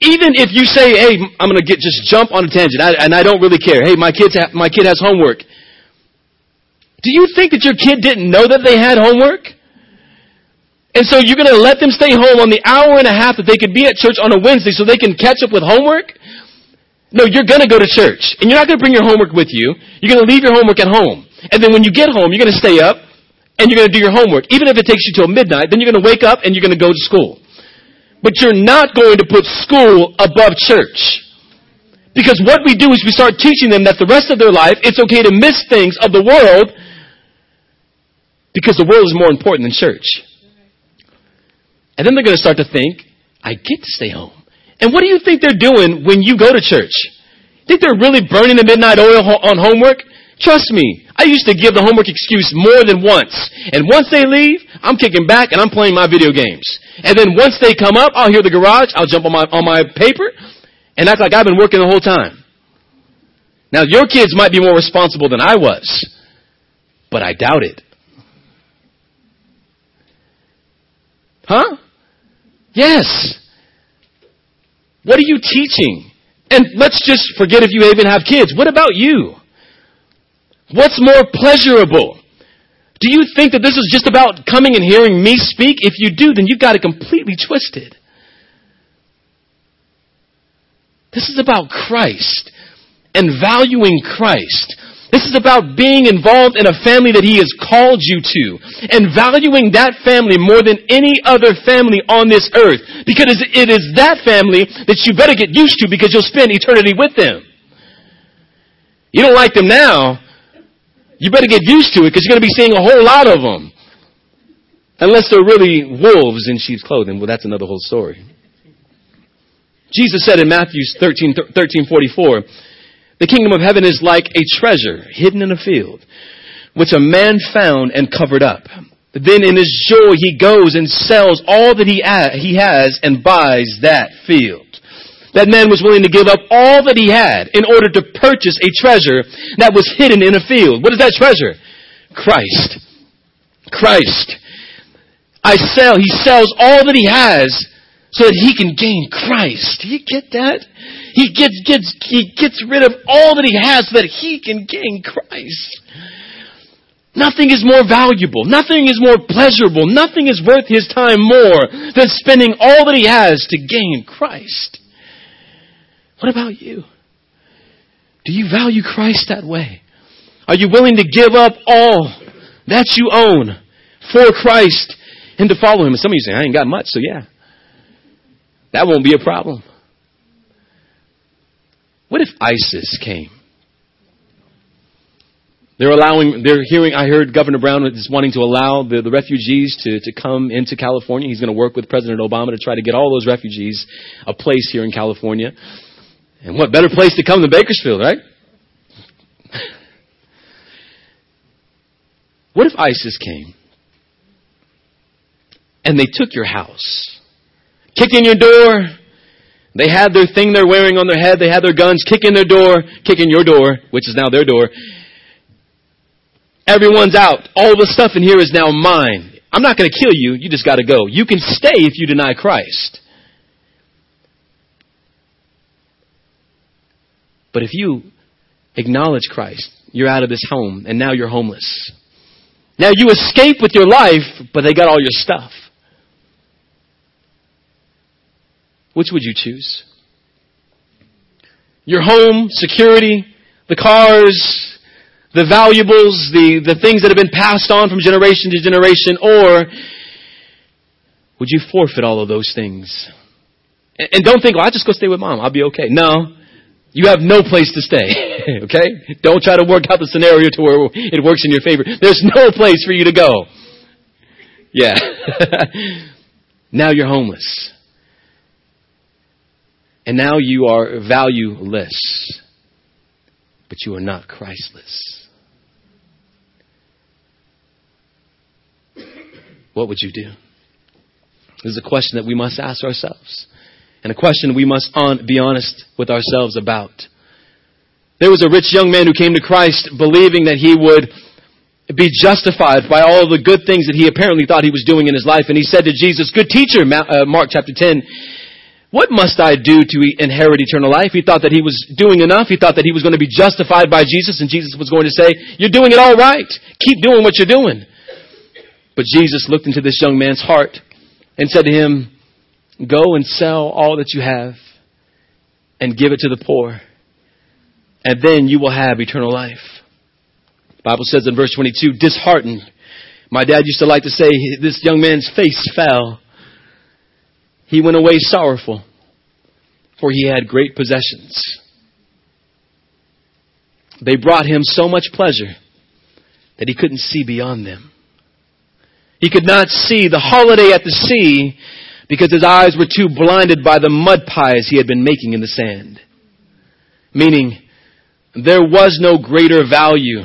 Even 0.00 0.32
if 0.36 0.52
you 0.52 0.64
say, 0.64 0.96
hey, 0.96 1.20
I'm 1.38 1.48
gonna 1.48 1.64
get, 1.64 1.78
just 1.78 2.08
jump 2.08 2.32
on 2.32 2.44
a 2.44 2.50
tangent, 2.50 2.80
I, 2.80 2.92
and 3.04 3.14
I 3.14 3.22
don't 3.22 3.40
really 3.40 3.58
care. 3.60 3.84
Hey, 3.84 3.96
my 3.96 4.12
kids, 4.12 4.34
ha- 4.36 4.52
my 4.52 4.68
kid 4.68 4.86
has 4.86 5.00
homework. 5.00 5.40
Do 7.02 7.08
you 7.12 7.28
think 7.34 7.52
that 7.52 7.64
your 7.64 7.76
kid 7.76 8.00
didn't 8.00 8.30
know 8.30 8.46
that 8.48 8.60
they 8.64 8.76
had 8.76 8.98
homework? 8.98 9.48
And 10.94 11.06
so 11.06 11.20
you're 11.20 11.36
gonna 11.36 11.56
let 11.56 11.80
them 11.80 11.90
stay 11.90 12.12
home 12.12 12.40
on 12.40 12.50
the 12.50 12.60
hour 12.64 12.98
and 12.98 13.06
a 13.06 13.12
half 13.12 13.36
that 13.36 13.46
they 13.46 13.56
could 13.56 13.72
be 13.72 13.86
at 13.86 13.96
church 13.96 14.16
on 14.20 14.32
a 14.32 14.40
Wednesday 14.40 14.72
so 14.72 14.84
they 14.84 14.98
can 14.98 15.14
catch 15.14 15.40
up 15.44 15.52
with 15.52 15.62
homework? 15.62 16.12
No, 17.12 17.24
you're 17.24 17.46
gonna 17.46 17.66
go 17.66 17.78
to 17.78 17.86
church. 17.86 18.36
And 18.40 18.50
you're 18.50 18.58
not 18.58 18.68
gonna 18.68 18.78
bring 18.78 18.92
your 18.94 19.04
homework 19.04 19.32
with 19.32 19.48
you. 19.50 19.74
You're 20.00 20.14
gonna 20.14 20.26
leave 20.26 20.42
your 20.42 20.54
homework 20.54 20.78
at 20.78 20.88
home. 20.88 21.26
And 21.48 21.62
then 21.62 21.72
when 21.72 21.84
you 21.84 21.92
get 21.92 22.12
home, 22.12 22.28
you're 22.32 22.42
going 22.42 22.52
to 22.52 22.60
stay 22.60 22.80
up 22.84 23.00
and 23.56 23.70
you're 23.70 23.80
going 23.80 23.88
to 23.88 23.96
do 23.96 24.02
your 24.02 24.12
homework. 24.12 24.44
Even 24.52 24.68
if 24.68 24.76
it 24.76 24.84
takes 24.84 25.00
you 25.08 25.16
till 25.16 25.28
midnight, 25.28 25.72
then 25.72 25.80
you're 25.80 25.88
going 25.88 26.02
to 26.02 26.04
wake 26.04 26.20
up 26.20 26.40
and 26.44 26.52
you're 26.52 26.60
going 26.60 26.76
to 26.76 26.80
go 26.80 26.92
to 26.92 27.00
school. 27.00 27.40
But 28.20 28.36
you're 28.44 28.56
not 28.56 28.92
going 28.92 29.16
to 29.16 29.24
put 29.24 29.48
school 29.64 30.12
above 30.20 30.60
church. 30.60 31.24
Because 32.12 32.42
what 32.44 32.60
we 32.66 32.76
do 32.76 32.92
is 32.92 33.00
we 33.06 33.12
start 33.14 33.40
teaching 33.40 33.70
them 33.70 33.84
that 33.84 33.96
the 33.96 34.04
rest 34.04 34.28
of 34.28 34.36
their 34.36 34.52
life, 34.52 34.76
it's 34.84 35.00
okay 35.00 35.22
to 35.22 35.32
miss 35.32 35.64
things 35.70 35.96
of 36.02 36.12
the 36.12 36.20
world 36.20 36.68
because 38.52 38.76
the 38.76 38.84
world 38.84 39.06
is 39.06 39.14
more 39.16 39.30
important 39.30 39.64
than 39.64 39.72
church. 39.72 40.04
And 41.96 42.04
then 42.04 42.14
they're 42.14 42.24
going 42.26 42.36
to 42.36 42.42
start 42.42 42.58
to 42.58 42.68
think, 42.68 43.06
I 43.40 43.54
get 43.54 43.80
to 43.80 43.90
stay 43.96 44.10
home. 44.10 44.39
And 44.80 44.92
what 44.92 45.00
do 45.00 45.08
you 45.08 45.20
think 45.22 45.40
they're 45.40 45.56
doing 45.56 46.04
when 46.04 46.22
you 46.22 46.36
go 46.36 46.52
to 46.52 46.60
church? 46.60 46.92
Think 47.68 47.80
they're 47.80 48.00
really 48.00 48.24
burning 48.24 48.56
the 48.56 48.64
midnight 48.64 48.98
oil 48.98 49.22
on 49.22 49.60
homework? 49.60 50.02
Trust 50.40 50.72
me, 50.72 51.04
I 51.16 51.24
used 51.28 51.44
to 51.46 51.54
give 51.54 51.76
the 51.76 51.84
homework 51.84 52.08
excuse 52.08 52.48
more 52.56 52.80
than 52.82 53.04
once. 53.04 53.36
And 53.76 53.84
once 53.84 54.08
they 54.08 54.24
leave, 54.24 54.64
I'm 54.80 54.96
kicking 54.96 55.28
back 55.28 55.52
and 55.52 55.60
I'm 55.60 55.68
playing 55.68 55.94
my 55.94 56.08
video 56.08 56.32
games. 56.32 56.64
And 57.04 57.12
then 57.12 57.36
once 57.36 57.60
they 57.60 57.76
come 57.76 58.00
up, 58.00 58.12
I'll 58.16 58.32
hear 58.32 58.40
the 58.40 58.50
garage, 58.50 58.88
I'll 58.96 59.06
jump 59.06 59.28
on 59.28 59.32
my, 59.32 59.44
on 59.52 59.64
my 59.64 59.84
paper 59.84 60.32
and 60.96 61.08
act 61.08 61.20
like 61.20 61.34
I've 61.34 61.44
been 61.44 61.60
working 61.60 61.80
the 61.80 61.86
whole 61.86 62.00
time. 62.00 62.42
Now 63.70 63.84
your 63.86 64.08
kids 64.08 64.34
might 64.34 64.50
be 64.50 64.60
more 64.60 64.74
responsible 64.74 65.28
than 65.28 65.40
I 65.40 65.56
was, 65.56 65.84
but 67.10 67.22
I 67.22 67.34
doubt 67.34 67.62
it. 67.62 67.82
Huh? 71.46 71.76
Yes. 72.72 73.39
What 75.10 75.18
are 75.18 75.26
you 75.26 75.42
teaching? 75.42 76.08
And 76.52 76.66
let's 76.76 77.04
just 77.04 77.34
forget 77.36 77.64
if 77.64 77.70
you 77.72 77.82
even 77.90 78.06
have 78.06 78.22
kids. 78.22 78.54
What 78.54 78.68
about 78.68 78.94
you? 78.94 79.34
What's 80.70 81.02
more 81.02 81.26
pleasurable? 81.34 82.22
Do 83.00 83.10
you 83.10 83.26
think 83.34 83.50
that 83.50 83.58
this 83.58 83.76
is 83.76 83.90
just 83.90 84.06
about 84.06 84.46
coming 84.46 84.76
and 84.76 84.84
hearing 84.84 85.20
me 85.20 85.34
speak? 85.34 85.78
If 85.80 85.94
you 85.98 86.14
do, 86.14 86.32
then 86.32 86.46
you've 86.46 86.60
got 86.60 86.76
it 86.76 86.82
completely 86.82 87.34
twisted. 87.34 87.96
This 91.12 91.28
is 91.28 91.40
about 91.40 91.70
Christ 91.70 92.52
and 93.12 93.34
valuing 93.42 93.98
Christ. 94.14 94.78
This 95.10 95.26
is 95.26 95.34
about 95.34 95.74
being 95.74 96.06
involved 96.06 96.54
in 96.54 96.70
a 96.70 96.76
family 96.86 97.10
that 97.12 97.26
He 97.26 97.42
has 97.42 97.50
called 97.58 97.98
you 97.98 98.22
to 98.22 98.44
and 98.94 99.10
valuing 99.10 99.74
that 99.74 99.98
family 100.06 100.38
more 100.38 100.62
than 100.62 100.78
any 100.86 101.18
other 101.26 101.58
family 101.66 101.98
on 102.06 102.30
this 102.30 102.46
earth. 102.54 102.78
Because 103.02 103.42
it 103.42 103.66
is 103.66 103.82
that 103.98 104.22
family 104.22 104.70
that 104.86 105.02
you 105.02 105.18
better 105.18 105.34
get 105.34 105.50
used 105.50 105.82
to 105.82 105.90
because 105.90 106.14
you'll 106.14 106.26
spend 106.26 106.54
eternity 106.54 106.94
with 106.94 107.18
them. 107.18 107.42
You 109.10 109.26
don't 109.26 109.34
like 109.34 109.54
them 109.54 109.66
now, 109.66 110.22
you 111.18 111.30
better 111.30 111.50
get 111.50 111.66
used 111.66 111.92
to 111.98 112.06
it 112.06 112.14
because 112.14 112.22
you're 112.24 112.38
going 112.38 112.42
to 112.42 112.48
be 112.48 112.54
seeing 112.54 112.72
a 112.72 112.82
whole 112.82 113.02
lot 113.02 113.26
of 113.26 113.42
them. 113.42 113.74
Unless 115.00 115.30
they're 115.30 115.44
really 115.44 115.84
wolves 115.84 116.46
in 116.48 116.58
sheep's 116.58 116.82
clothing. 116.82 117.18
Well, 117.18 117.26
that's 117.26 117.44
another 117.44 117.66
whole 117.66 117.82
story. 117.82 118.22
Jesus 119.92 120.24
said 120.24 120.38
in 120.38 120.48
Matthew 120.48 120.80
13, 121.00 121.34
13 121.52 121.86
44, 121.88 122.42
the 123.20 123.28
kingdom 123.28 123.52
of 123.52 123.60
heaven 123.60 123.84
is 123.84 124.00
like 124.02 124.32
a 124.32 124.48
treasure 124.56 125.04
hidden 125.12 125.44
in 125.44 125.52
a 125.52 125.60
field, 125.60 126.00
which 126.72 126.96
a 126.96 126.98
man 126.98 127.36
found 127.52 127.92
and 127.92 128.08
covered 128.10 128.42
up. 128.42 128.64
Then 129.12 129.44
in 129.44 129.60
his 129.60 129.68
joy 129.84 130.16
he 130.16 130.40
goes 130.40 130.74
and 130.74 130.88
sells 130.88 131.44
all 131.46 131.76
that 131.76 131.86
he, 131.86 132.00
he 132.40 132.56
has 132.56 132.98
and 133.04 133.22
buys 133.22 133.78
that 133.84 134.10
field. 134.26 134.66
That 135.34 135.52
man 135.52 135.68
was 135.68 135.84
willing 135.84 136.02
to 136.02 136.10
give 136.10 136.26
up 136.26 136.40
all 136.50 136.82
that 136.88 136.98
he 136.98 137.12
had 137.12 137.52
in 137.54 137.62
order 137.62 137.92
to 137.92 138.08
purchase 138.18 138.58
a 138.58 138.72
treasure 138.80 139.22
that 139.62 139.76
was 139.76 139.86
hidden 139.94 140.24
in 140.24 140.34
a 140.34 140.42
field. 140.42 140.82
What 140.82 140.96
is 140.96 140.98
that 140.98 141.14
treasure? 141.14 141.54
Christ. 142.16 142.82
Christ. 143.70 144.40
I 145.44 145.54
sell, 145.76 146.00
he 146.00 146.10
sells 146.24 146.50
all 146.58 146.82
that 146.88 146.96
he 146.96 147.06
has 147.06 147.52
so 148.12 148.24
that 148.26 148.34
he 148.34 148.54
can 148.56 148.74
gain 148.74 149.08
Christ. 149.10 149.82
Do 149.82 149.88
you 149.88 150.02
get 150.02 150.30
that? 150.32 150.66
He 151.14 151.32
gets, 151.32 151.62
gets, 151.64 151.94
he 152.02 152.34
gets 152.34 152.62
rid 152.66 152.82
of 152.82 152.92
all 153.06 153.36
that 153.36 153.46
he 153.46 153.54
has 153.54 153.88
so 153.88 154.02
that 154.02 154.10
he 154.10 154.42
can 154.42 154.66
gain 154.66 155.02
Christ. 155.02 155.80
Nothing 157.14 157.50
is 157.50 157.62
more 157.66 157.82
valuable. 157.86 158.46
Nothing 158.46 158.86
is 158.86 158.98
more 159.02 159.18
pleasurable. 159.18 159.86
Nothing 159.86 160.26
is 160.26 160.42
worth 160.42 160.66
his 160.66 160.86
time 160.90 161.18
more 161.18 161.66
than 161.70 162.06
spending 162.06 162.54
all 162.58 162.86
that 162.86 162.94
he 162.94 163.06
has 163.06 163.46
to 163.50 163.58
gain 163.58 164.04
Christ. 164.06 164.78
What 166.20 166.30
about 166.30 166.60
you? 166.60 166.84
Do 168.24 168.32
you 168.32 168.48
value 168.50 168.82
Christ 168.82 169.26
that 169.28 169.44
way? 169.44 169.82
Are 170.46 170.54
you 170.54 170.68
willing 170.68 170.96
to 170.96 171.04
give 171.04 171.34
up 171.34 171.54
all 171.66 172.14
that 172.66 172.94
you 172.96 173.08
own 173.10 173.58
for 174.12 174.30
Christ 174.32 174.96
and 175.38 175.48
to 175.48 175.54
follow 175.60 175.86
Him? 175.86 175.94
And 175.94 175.98
some 175.98 176.10
of 176.10 176.14
you 176.14 176.20
say, 176.20 176.32
I 176.32 176.42
ain't 176.42 176.54
got 176.54 176.66
much, 176.66 176.86
so 176.86 177.00
yeah. 177.00 177.22
That 178.72 178.86
won't 178.86 179.04
be 179.04 179.14
a 179.14 179.22
problem. 179.22 179.62
What 182.08 182.20
if 182.20 182.28
ISIS 182.40 182.98
came? 183.04 183.30
They're 185.78 185.90
allowing, 185.90 186.42
they're 186.44 186.62
hearing, 186.62 186.92
I 186.92 187.06
heard 187.06 187.32
Governor 187.32 187.58
Brown 187.58 187.86
is 187.86 188.10
wanting 188.12 188.32
to 188.32 188.40
allow 188.40 188.82
the, 188.82 189.00
the 189.00 189.10
refugees 189.10 189.78
to, 189.82 189.98
to 189.98 190.12
come 190.12 190.50
into 190.50 190.76
California. 190.76 191.28
He's 191.28 191.40
going 191.40 191.48
to 191.48 191.56
work 191.56 191.74
with 191.74 191.88
President 191.88 192.20
Obama 192.20 192.50
to 192.50 192.58
try 192.62 192.74
to 192.74 192.82
get 192.82 192.94
all 192.94 193.10
those 193.10 193.26
refugees 193.26 193.86
a 194.26 194.34
place 194.34 194.68
here 194.70 194.84
in 194.84 194.92
California. 194.92 195.52
And 196.42 196.58
what 196.58 196.70
better 196.70 196.90
place 196.90 197.16
to 197.16 197.24
come 197.24 197.40
than 197.40 197.50
Bakersfield, 197.50 198.00
right? 198.00 198.18
what 202.52 202.66
if 202.66 202.74
ISIS 202.76 203.16
came 203.16 203.54
and 205.82 205.98
they 205.98 206.06
took 206.12 206.34
your 206.34 206.44
house, 206.44 207.19
kicking 208.00 208.24
your 208.24 208.40
door. 208.40 208.96
They 209.76 209.88
had 209.92 210.12
their 210.16 210.26
thing 210.26 210.52
they're 210.52 210.66
wearing 210.66 210.96
on 210.96 211.06
their 211.06 211.20
head. 211.20 211.38
They 211.38 211.52
had 211.52 211.62
their 211.62 211.76
guns 211.76 212.02
kicking 212.08 212.32
their 212.32 212.48
door, 212.48 212.82
kicking 213.04 213.28
your 213.28 213.44
door, 213.44 213.76
which 213.90 214.08
is 214.08 214.16
now 214.16 214.28
their 214.32 214.44
door. 214.44 214.70
Everyone's 216.66 217.14
out. 217.14 217.48
All 217.54 217.76
the 217.76 217.86
stuff 217.86 218.12
in 218.14 218.22
here 218.22 218.38
is 218.38 218.50
now 218.52 218.72
mine. 218.72 219.38
I'm 219.52 219.62
not 219.62 219.76
going 219.76 219.90
to 219.90 219.96
kill 219.98 220.12
you. 220.14 220.32
You 220.32 220.48
just 220.48 220.64
got 220.64 220.76
to 220.76 220.84
go. 220.84 221.06
You 221.06 221.26
can 221.26 221.38
stay 221.38 221.84
if 221.84 221.98
you 221.98 222.06
deny 222.06 222.34
Christ. 222.34 223.00
But 227.52 227.62
if 227.62 227.70
you 227.72 228.02
acknowledge 228.76 229.28
Christ, 229.30 229.70
you're 229.92 230.08
out 230.08 230.22
of 230.22 230.28
this 230.28 230.44
home 230.48 230.84
and 230.86 230.98
now 230.98 231.12
you're 231.12 231.28
homeless. 231.28 231.92
Now 232.78 232.90
you 232.94 233.10
escape 233.10 233.56
with 233.60 233.72
your 233.74 233.86
life, 233.86 234.48
but 234.54 234.62
they 234.62 234.72
got 234.72 234.88
all 234.88 235.00
your 235.00 235.10
stuff. 235.10 235.50
Which 238.94 239.08
would 239.12 239.22
you 239.22 239.32
choose? 239.34 239.84
Your 241.84 242.02
home, 242.02 242.46
security, 242.50 243.24
the 243.68 243.76
cars, 243.76 244.78
the 245.34 245.46
valuables, 245.46 246.30
the, 246.34 246.58
the 246.58 246.78
things 246.82 247.02
that 247.02 247.08
have 247.08 247.16
been 247.16 247.32
passed 247.32 247.70
on 247.70 247.88
from 247.88 248.02
generation 248.02 248.50
to 248.50 248.58
generation, 248.58 249.14
or 249.22 249.70
would 251.38 251.48
you 251.48 251.60
forfeit 251.70 252.04
all 252.04 252.20
of 252.20 252.28
those 252.28 252.52
things? 252.54 252.90
And, 253.98 254.08
and 254.12 254.24
don't 254.24 254.42
think, 254.42 254.56
well, 254.56 254.66
I'll 254.66 254.74
just 254.74 254.86
go 254.86 254.92
stay 254.92 255.08
with 255.08 255.20
mom. 255.20 255.40
I'll 255.40 255.54
be 255.54 255.62
okay. 255.70 255.86
No. 255.88 256.36
You 256.92 257.06
have 257.06 257.20
no 257.20 257.42
place 257.46 257.70
to 257.72 257.80
stay. 257.80 258.58
okay? 258.66 259.16
Don't 259.22 259.42
try 259.42 259.56
to 259.56 259.64
work 259.64 259.84
out 259.88 260.02
the 260.02 260.10
scenario 260.10 260.50
to 260.50 260.60
where 260.62 260.90
it 260.90 261.22
works 261.22 261.46
in 261.46 261.54
your 261.54 261.62
favor. 261.62 261.84
There's 261.86 262.22
no 262.26 262.50
place 262.50 262.82
for 262.84 262.92
you 262.92 263.04
to 263.04 263.12
go. 263.14 263.46
Yeah. 264.72 264.98
now 266.72 266.90
you're 266.90 267.06
homeless. 267.06 267.72
And 270.10 270.18
now 270.18 270.38
you 270.40 270.66
are 270.66 270.98
valueless. 271.06 272.42
But 273.68 273.78
you 273.86 273.94
are 273.94 274.00
not 274.00 274.26
Christless. 274.26 275.28
What 279.72 279.86
would 279.86 279.98
you 280.00 280.10
do? 280.12 280.32
This 281.62 281.74
is 281.74 281.78
a 281.78 281.88
question 281.88 282.18
that 282.18 282.26
we 282.26 282.34
must 282.34 282.58
ask 282.58 282.82
ourselves. 282.82 283.46
And 284.02 284.10
a 284.10 284.16
question 284.16 284.56
we 284.56 284.64
must 284.64 284.90
on, 284.94 285.26
be 285.28 285.38
honest 285.38 285.84
with 285.96 286.10
ourselves 286.10 286.56
about. 286.56 286.90
There 288.18 288.30
was 288.30 288.42
a 288.42 288.50
rich 288.50 288.74
young 288.74 288.90
man 288.90 289.06
who 289.06 289.12
came 289.12 289.34
to 289.34 289.40
Christ 289.40 289.90
believing 289.96 290.46
that 290.46 290.58
he 290.58 290.74
would 290.74 291.06
be 291.96 292.10
justified 292.10 292.90
by 292.90 293.02
all 293.02 293.30
the 293.30 293.38
good 293.38 293.62
things 293.64 293.86
that 293.86 293.94
he 293.94 294.08
apparently 294.08 294.42
thought 294.44 294.64
he 294.64 294.74
was 294.74 294.82
doing 294.84 295.06
in 295.06 295.14
his 295.14 295.24
life. 295.24 295.46
And 295.46 295.56
he 295.56 295.62
said 295.62 295.84
to 295.84 295.94
Jesus, 295.94 296.34
Good 296.34 296.50
teacher, 296.50 296.82
uh, 296.82 297.26
Mark 297.30 297.50
chapter 297.54 297.70
10, 297.70 298.02
what 298.90 299.10
must 299.10 299.38
I 299.38 299.54
do 299.54 299.86
to 299.86 299.98
inherit 300.18 300.58
eternal 300.58 300.90
life? 300.90 301.12
He 301.12 301.22
thought 301.22 301.42
that 301.42 301.54
he 301.54 301.62
was 301.62 301.78
doing 301.94 302.20
enough. 302.20 302.48
He 302.48 302.58
thought 302.58 302.74
that 302.74 302.84
he 302.84 302.90
was 302.90 303.02
going 303.02 303.14
to 303.14 303.22
be 303.22 303.30
justified 303.30 303.86
by 303.86 304.02
Jesus, 304.02 304.40
and 304.40 304.50
Jesus 304.50 304.74
was 304.78 304.90
going 304.90 305.06
to 305.06 305.14
say, 305.14 305.30
You're 305.58 305.70
doing 305.70 305.92
it 305.94 305.98
all 305.98 306.16
right. 306.16 306.48
Keep 306.82 307.02
doing 307.02 307.22
what 307.22 307.38
you're 307.38 307.46
doing. 307.46 307.86
But 308.96 309.06
Jesus 309.06 309.46
looked 309.48 309.66
into 309.66 309.80
this 309.80 310.02
young 310.02 310.18
man's 310.18 310.42
heart 310.42 310.76
and 311.38 311.48
said 311.48 311.64
to 311.66 311.72
him, 311.72 312.10
Go 312.82 313.14
and 313.14 313.24
sell 313.24 313.70
all 313.70 313.96
that 313.98 314.10
you 314.12 314.20
have 314.22 314.54
and 315.80 315.96
give 315.96 316.12
it 316.12 316.20
to 316.20 316.28
the 316.28 316.42
poor, 316.44 316.80
and 318.04 318.20
then 318.20 318.48
you 318.48 318.58
will 318.58 318.72
have 318.72 319.00
eternal 319.00 319.32
life. 319.32 319.62
The 320.76 320.82
Bible 320.84 321.04
says 321.04 321.26
in 321.26 321.36
verse 321.36 321.54
22, 321.54 321.98
disheartened. 321.98 322.62
My 323.30 323.44
dad 323.44 323.62
used 323.64 323.78
to 323.78 323.86
like 323.86 324.02
to 324.02 324.10
say, 324.10 324.28
this 324.60 324.80
young 324.82 325.00
man's 325.00 325.30
face 325.36 325.62
fell. 325.76 326.19
He 327.70 327.80
went 327.80 327.96
away 327.96 328.18
sorrowful, 328.18 328.82
for 330.00 330.10
he 330.10 330.26
had 330.26 330.48
great 330.48 330.74
possessions. 330.74 331.60
They 334.04 334.16
brought 334.16 334.44
him 334.44 334.62
so 334.64 334.88
much 334.88 335.04
pleasure 335.12 335.54
that 336.58 336.68
he 336.68 336.74
couldn't 336.74 336.98
see 336.98 337.22
beyond 337.24 337.64
them. 337.64 337.92
He 339.20 339.30
could 339.30 339.46
not 339.46 339.68
see 339.68 340.08
the 340.08 340.18
holiday 340.18 340.72
at 340.72 340.82
the 340.82 340.90
sea 340.90 341.56
because 342.08 342.32
his 342.32 342.42
eyes 342.42 342.74
were 342.76 342.86
too 342.86 343.08
blinded 343.14 343.62
by 343.62 343.78
the 343.78 343.88
mud 343.88 344.20
pies 344.26 344.66
he 344.68 344.78
had 344.78 344.88
been 344.88 345.04
making 345.04 345.32
in 345.32 345.40
the 345.40 345.46
sand. 345.46 346.00
Meaning, 347.14 347.56
there 348.34 348.62
was 348.62 348.98
no 349.00 349.16
greater 349.16 349.62
value 349.68 350.22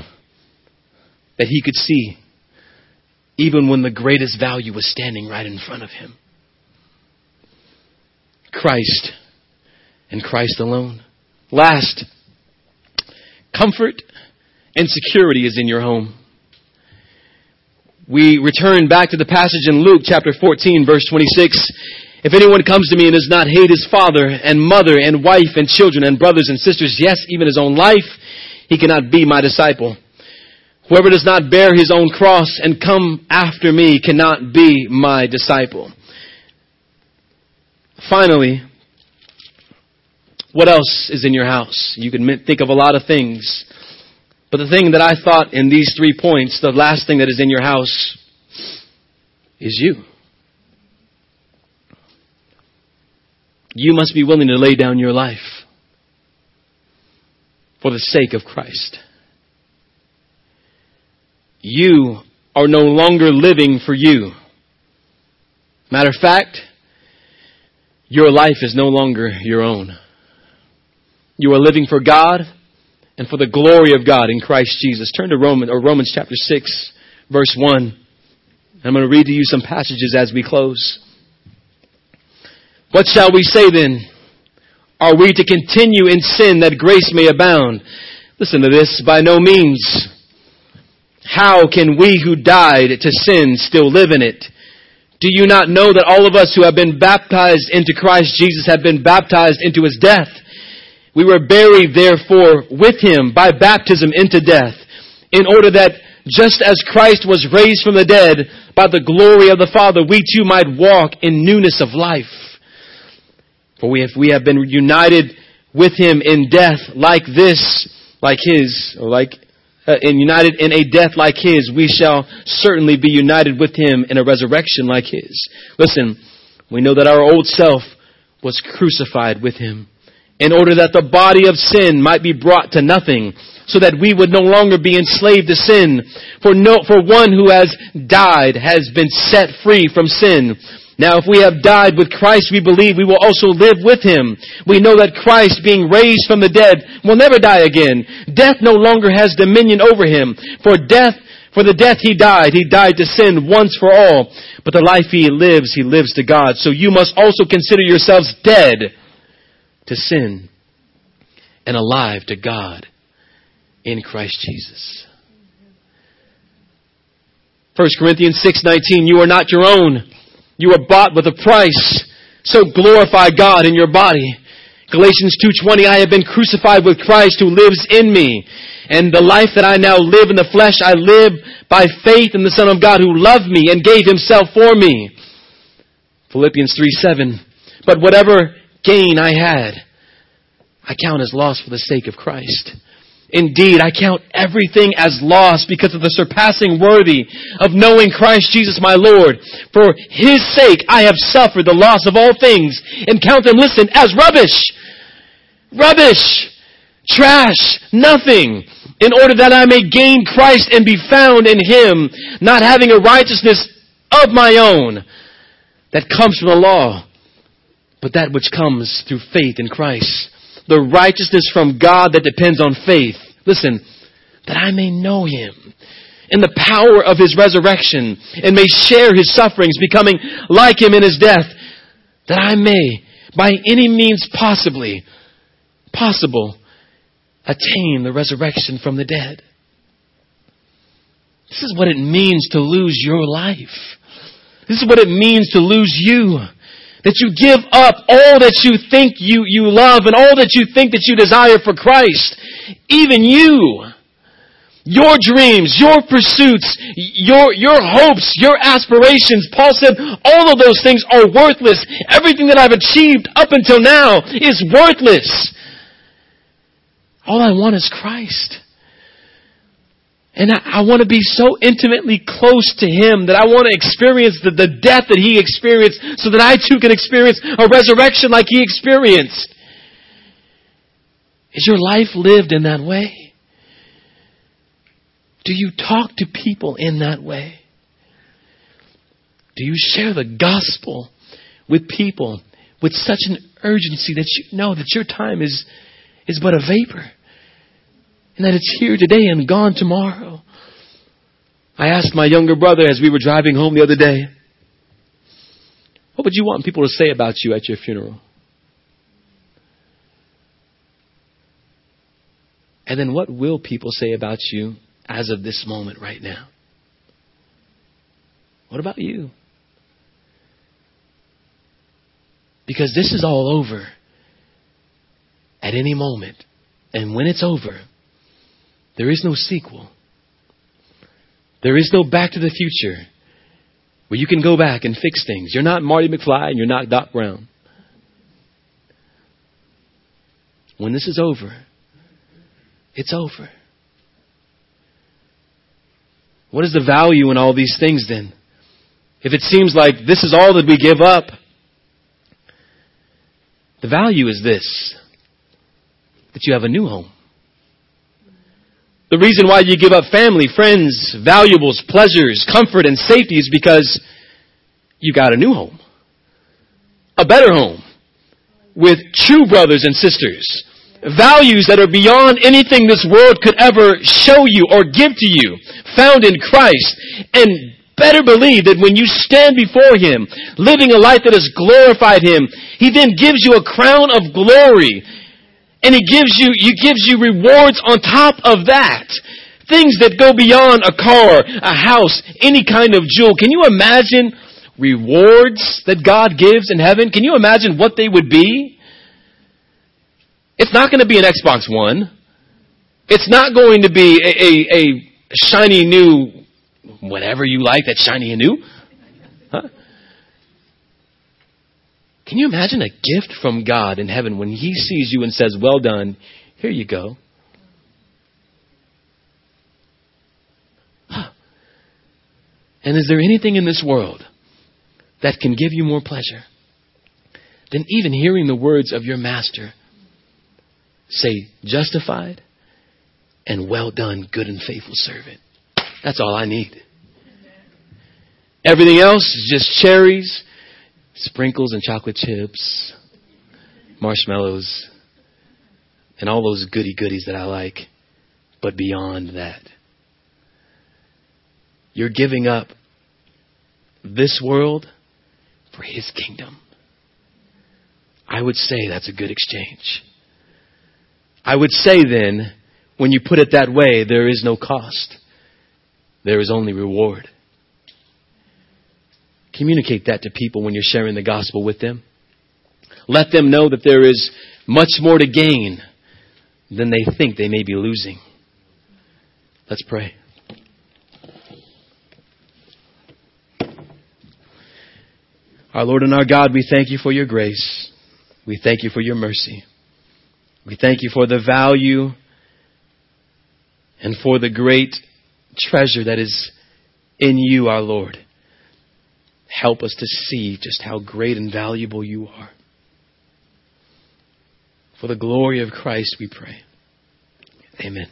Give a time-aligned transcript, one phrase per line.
[1.37, 2.17] that he could see,
[3.37, 6.15] even when the greatest value was standing right in front of him.
[8.61, 9.11] Christ
[10.09, 11.03] and Christ alone.
[11.51, 12.05] Last,
[13.57, 14.01] comfort
[14.75, 16.15] and security is in your home
[18.07, 21.57] we return back to the passage in Luke chapter 14 verse 26.
[22.21, 25.57] If anyone comes to me and does not hate his father and mother and wife
[25.57, 28.05] and children and brothers and sisters, yes, even his own life,
[28.69, 29.97] he cannot be my disciple.
[30.89, 35.91] Whoever does not bear his own cross and come after me cannot be my disciple.
[38.09, 38.61] Finally,
[40.53, 41.95] what else is in your house?
[41.97, 43.65] You can think of a lot of things.
[44.51, 47.39] But the thing that I thought in these three points, the last thing that is
[47.41, 48.17] in your house
[49.59, 50.03] is you.
[53.73, 55.65] You must be willing to lay down your life
[57.81, 58.97] for the sake of Christ.
[61.59, 62.21] You
[62.55, 64.31] are no longer living for you.
[65.91, 66.57] Matter of fact,
[68.15, 69.89] your life is no longer your own.
[71.35, 72.41] You are living for God
[73.17, 75.11] and for the glory of God in Christ Jesus.
[75.11, 76.93] Turn to Romans or Romans chapter 6
[77.29, 77.99] verse 1.
[78.85, 80.99] I'm going to read to you some passages as we close.
[82.91, 83.99] What shall we say then?
[84.97, 87.83] Are we to continue in sin that grace may abound?
[88.39, 89.03] Listen to this.
[89.05, 90.07] By no means.
[91.25, 94.45] How can we who died to sin still live in it?
[95.25, 98.69] Do you not know that all of us who have been baptized into Christ Jesus
[98.69, 100.29] have been baptized into his death?
[101.15, 104.77] We were buried therefore with him by baptism into death,
[105.31, 105.97] in order that
[106.29, 108.45] just as Christ was raised from the dead
[108.77, 112.29] by the glory of the Father, we too might walk in newness of life.
[113.81, 115.33] For we, if we have been united
[115.73, 117.89] with him in death like this,
[118.21, 119.33] like his, or like,
[119.87, 124.05] uh, in united in a death like his, we shall certainly be united with him
[124.09, 125.33] in a resurrection like his.
[125.77, 126.17] Listen,
[126.71, 127.81] we know that our old self
[128.43, 129.87] was crucified with him
[130.39, 133.31] in order that the body of sin might be brought to nothing,
[133.67, 136.03] so that we would no longer be enslaved to sin.
[136.43, 140.59] For no, for one who has died has been set free from sin.
[140.97, 144.37] Now if we have died with Christ, we believe we will also live with Him.
[144.65, 148.07] We know that Christ, being raised from the dead, will never die again.
[148.31, 150.35] Death no longer has dominion over Him.
[150.63, 151.15] For death
[151.55, 154.27] For the death he died, he died to sin once for all.
[154.65, 156.59] But the life he lives, he lives to God.
[156.59, 158.91] So you must also consider yourselves dead
[159.87, 160.49] to sin
[161.65, 162.87] and alive to God
[163.85, 165.07] in Christ Jesus.
[167.77, 170.03] 1 Corinthians 6:19 You are not your own.
[170.57, 172.05] You were bought with a price.
[172.43, 174.37] So glorify God in your body.
[174.91, 178.45] Galatians 2:20 I have been crucified with Christ who lives in me.
[178.89, 181.33] And the life that I now live in the flesh I live
[181.69, 185.09] by faith in the Son of God who loved me and gave himself for me.
[186.31, 187.39] Philippians 3:7
[187.85, 189.81] But whatever gain I had
[190.87, 192.75] I count as loss for the sake of Christ.
[193.35, 197.27] Indeed, I count everything as loss because of the surpassing worthy
[197.59, 199.43] of knowing Christ Jesus my Lord.
[199.75, 203.91] For His sake I have suffered the loss of all things and count them, listen,
[203.91, 204.55] as rubbish.
[205.75, 206.47] Rubbish.
[207.11, 207.83] Trash.
[207.91, 208.63] Nothing.
[209.03, 212.07] In order that I may gain Christ and be found in Him,
[212.39, 213.67] not having a righteousness
[214.15, 215.03] of my own
[215.91, 217.03] that comes from the law,
[218.01, 220.31] but that which comes through faith in Christ
[220.67, 223.21] the righteousness from God that depends on faith.
[223.45, 223.79] Listen,
[224.47, 225.73] that I may know him
[226.29, 230.17] in the power of his resurrection and may share his sufferings, becoming
[230.49, 231.45] like him in his death,
[232.27, 233.05] that I may,
[233.37, 235.03] by any means possibly,
[235.93, 236.57] possible,
[237.45, 239.41] attain the resurrection from the dead.
[241.49, 243.95] This is what it means to lose your life.
[244.67, 246.39] This is what it means to lose you.
[247.05, 250.65] That you give up all that you think you, you love and all that you
[250.73, 252.33] think that you desire for Christ.
[252.89, 253.85] Even you.
[254.87, 259.49] Your dreams, your pursuits, your, your hopes, your aspirations.
[259.51, 261.81] Paul said all of those things are worthless.
[262.07, 265.55] Everything that I've achieved up until now is worthless.
[267.25, 268.61] All I want is Christ.
[270.35, 273.73] And I, I, want to be so intimately close to Him that I want to
[273.73, 278.29] experience the, the death that He experienced so that I too can experience a resurrection
[278.29, 279.54] like He experienced.
[281.55, 283.33] Is your life lived in that way?
[285.43, 287.55] Do you talk to people in that way?
[289.55, 291.09] Do you share the gospel
[291.69, 292.41] with people
[292.81, 295.65] with such an urgency that you know that your time is,
[296.27, 297.09] is but a vapor?
[298.37, 300.41] and that it's here today and gone tomorrow.
[301.77, 304.25] I asked my younger brother as we were driving home the other day,
[306.15, 308.19] what would you want people to say about you at your funeral?
[312.87, 314.75] And then what will people say about you
[315.07, 316.47] as of this moment right now?
[318.69, 319.29] What about you?
[322.67, 323.87] Because this is all over
[325.61, 326.37] at any moment.
[326.93, 327.79] And when it's over,
[328.97, 329.89] there is no sequel.
[331.63, 333.01] There is no back to the future
[334.07, 335.51] where you can go back and fix things.
[335.53, 337.47] You're not Marty McFly and you're not Doc Brown.
[340.77, 341.65] When this is over,
[342.95, 343.49] it's over.
[346.51, 348.33] What is the value in all these things then?
[349.21, 351.25] If it seems like this is all that we give up,
[353.81, 354.95] the value is this
[356.33, 357.11] that you have a new home.
[359.11, 364.01] The reason why you give up family, friends, valuables, pleasures, comfort, and safety is because
[364.99, 365.79] you got a new home.
[367.17, 367.83] A better home.
[368.75, 370.65] With true brothers and sisters.
[371.05, 375.57] Values that are beyond anything this world could ever show you or give to you.
[375.93, 376.97] Found in Christ.
[377.37, 380.25] And better believe that when you stand before Him,
[380.57, 382.49] living a life that has glorified Him,
[382.81, 385.05] He then gives you a crown of glory
[385.85, 389.05] and he gives you, he gives you rewards on top of that.
[389.69, 393.37] Things that go beyond a car, a house, any kind of jewel.
[393.37, 394.33] Can you imagine
[394.81, 397.13] rewards that God gives in heaven?
[397.13, 398.74] Can you imagine what they would be?
[400.57, 402.11] It's not going to be an Xbox One.
[403.07, 406.43] It's not going to be a, a, a shiny new,
[407.01, 408.63] whatever you like that's shiny and new.
[409.51, 409.67] Huh?
[412.25, 415.55] Can you imagine a gift from God in heaven when He sees you and says,
[415.61, 416.17] Well done,
[416.57, 417.17] here you go?
[422.85, 424.23] And is there anything in this world
[425.23, 426.43] that can give you more pleasure
[427.71, 429.73] than even hearing the words of your master
[431.09, 432.41] say, Justified
[433.47, 435.39] and well done, good and faithful servant?
[436.03, 436.71] That's all I need.
[438.63, 440.43] Everything else is just cherries
[441.15, 442.93] sprinkles and chocolate chips,
[444.01, 444.89] marshmallows,
[446.19, 447.79] and all those goody goodies that I like,
[448.61, 449.61] but beyond that.
[451.93, 452.67] You're giving up
[454.03, 454.85] this world
[455.75, 456.59] for His kingdom.
[458.27, 460.03] I would say that's a good exchange.
[461.45, 462.53] I would say then,
[462.97, 465.17] when you put it that way, there is no cost.
[466.23, 467.29] There is only reward.
[469.55, 472.03] Communicate that to people when you're sharing the gospel with them.
[473.07, 474.31] Let them know that there is
[474.67, 475.79] much more to gain
[476.69, 478.19] than they think they may be losing.
[479.69, 480.15] Let's pray.
[485.73, 487.91] Our Lord and our God, we thank you for your grace.
[488.47, 489.63] We thank you for your mercy.
[490.65, 492.09] We thank you for the value
[494.01, 494.95] and for the great
[495.57, 496.51] treasure that is
[497.19, 498.17] in you, our Lord.
[499.47, 502.49] Help us to see just how great and valuable you are.
[504.99, 506.61] For the glory of Christ, we pray.
[507.85, 508.07] Amen.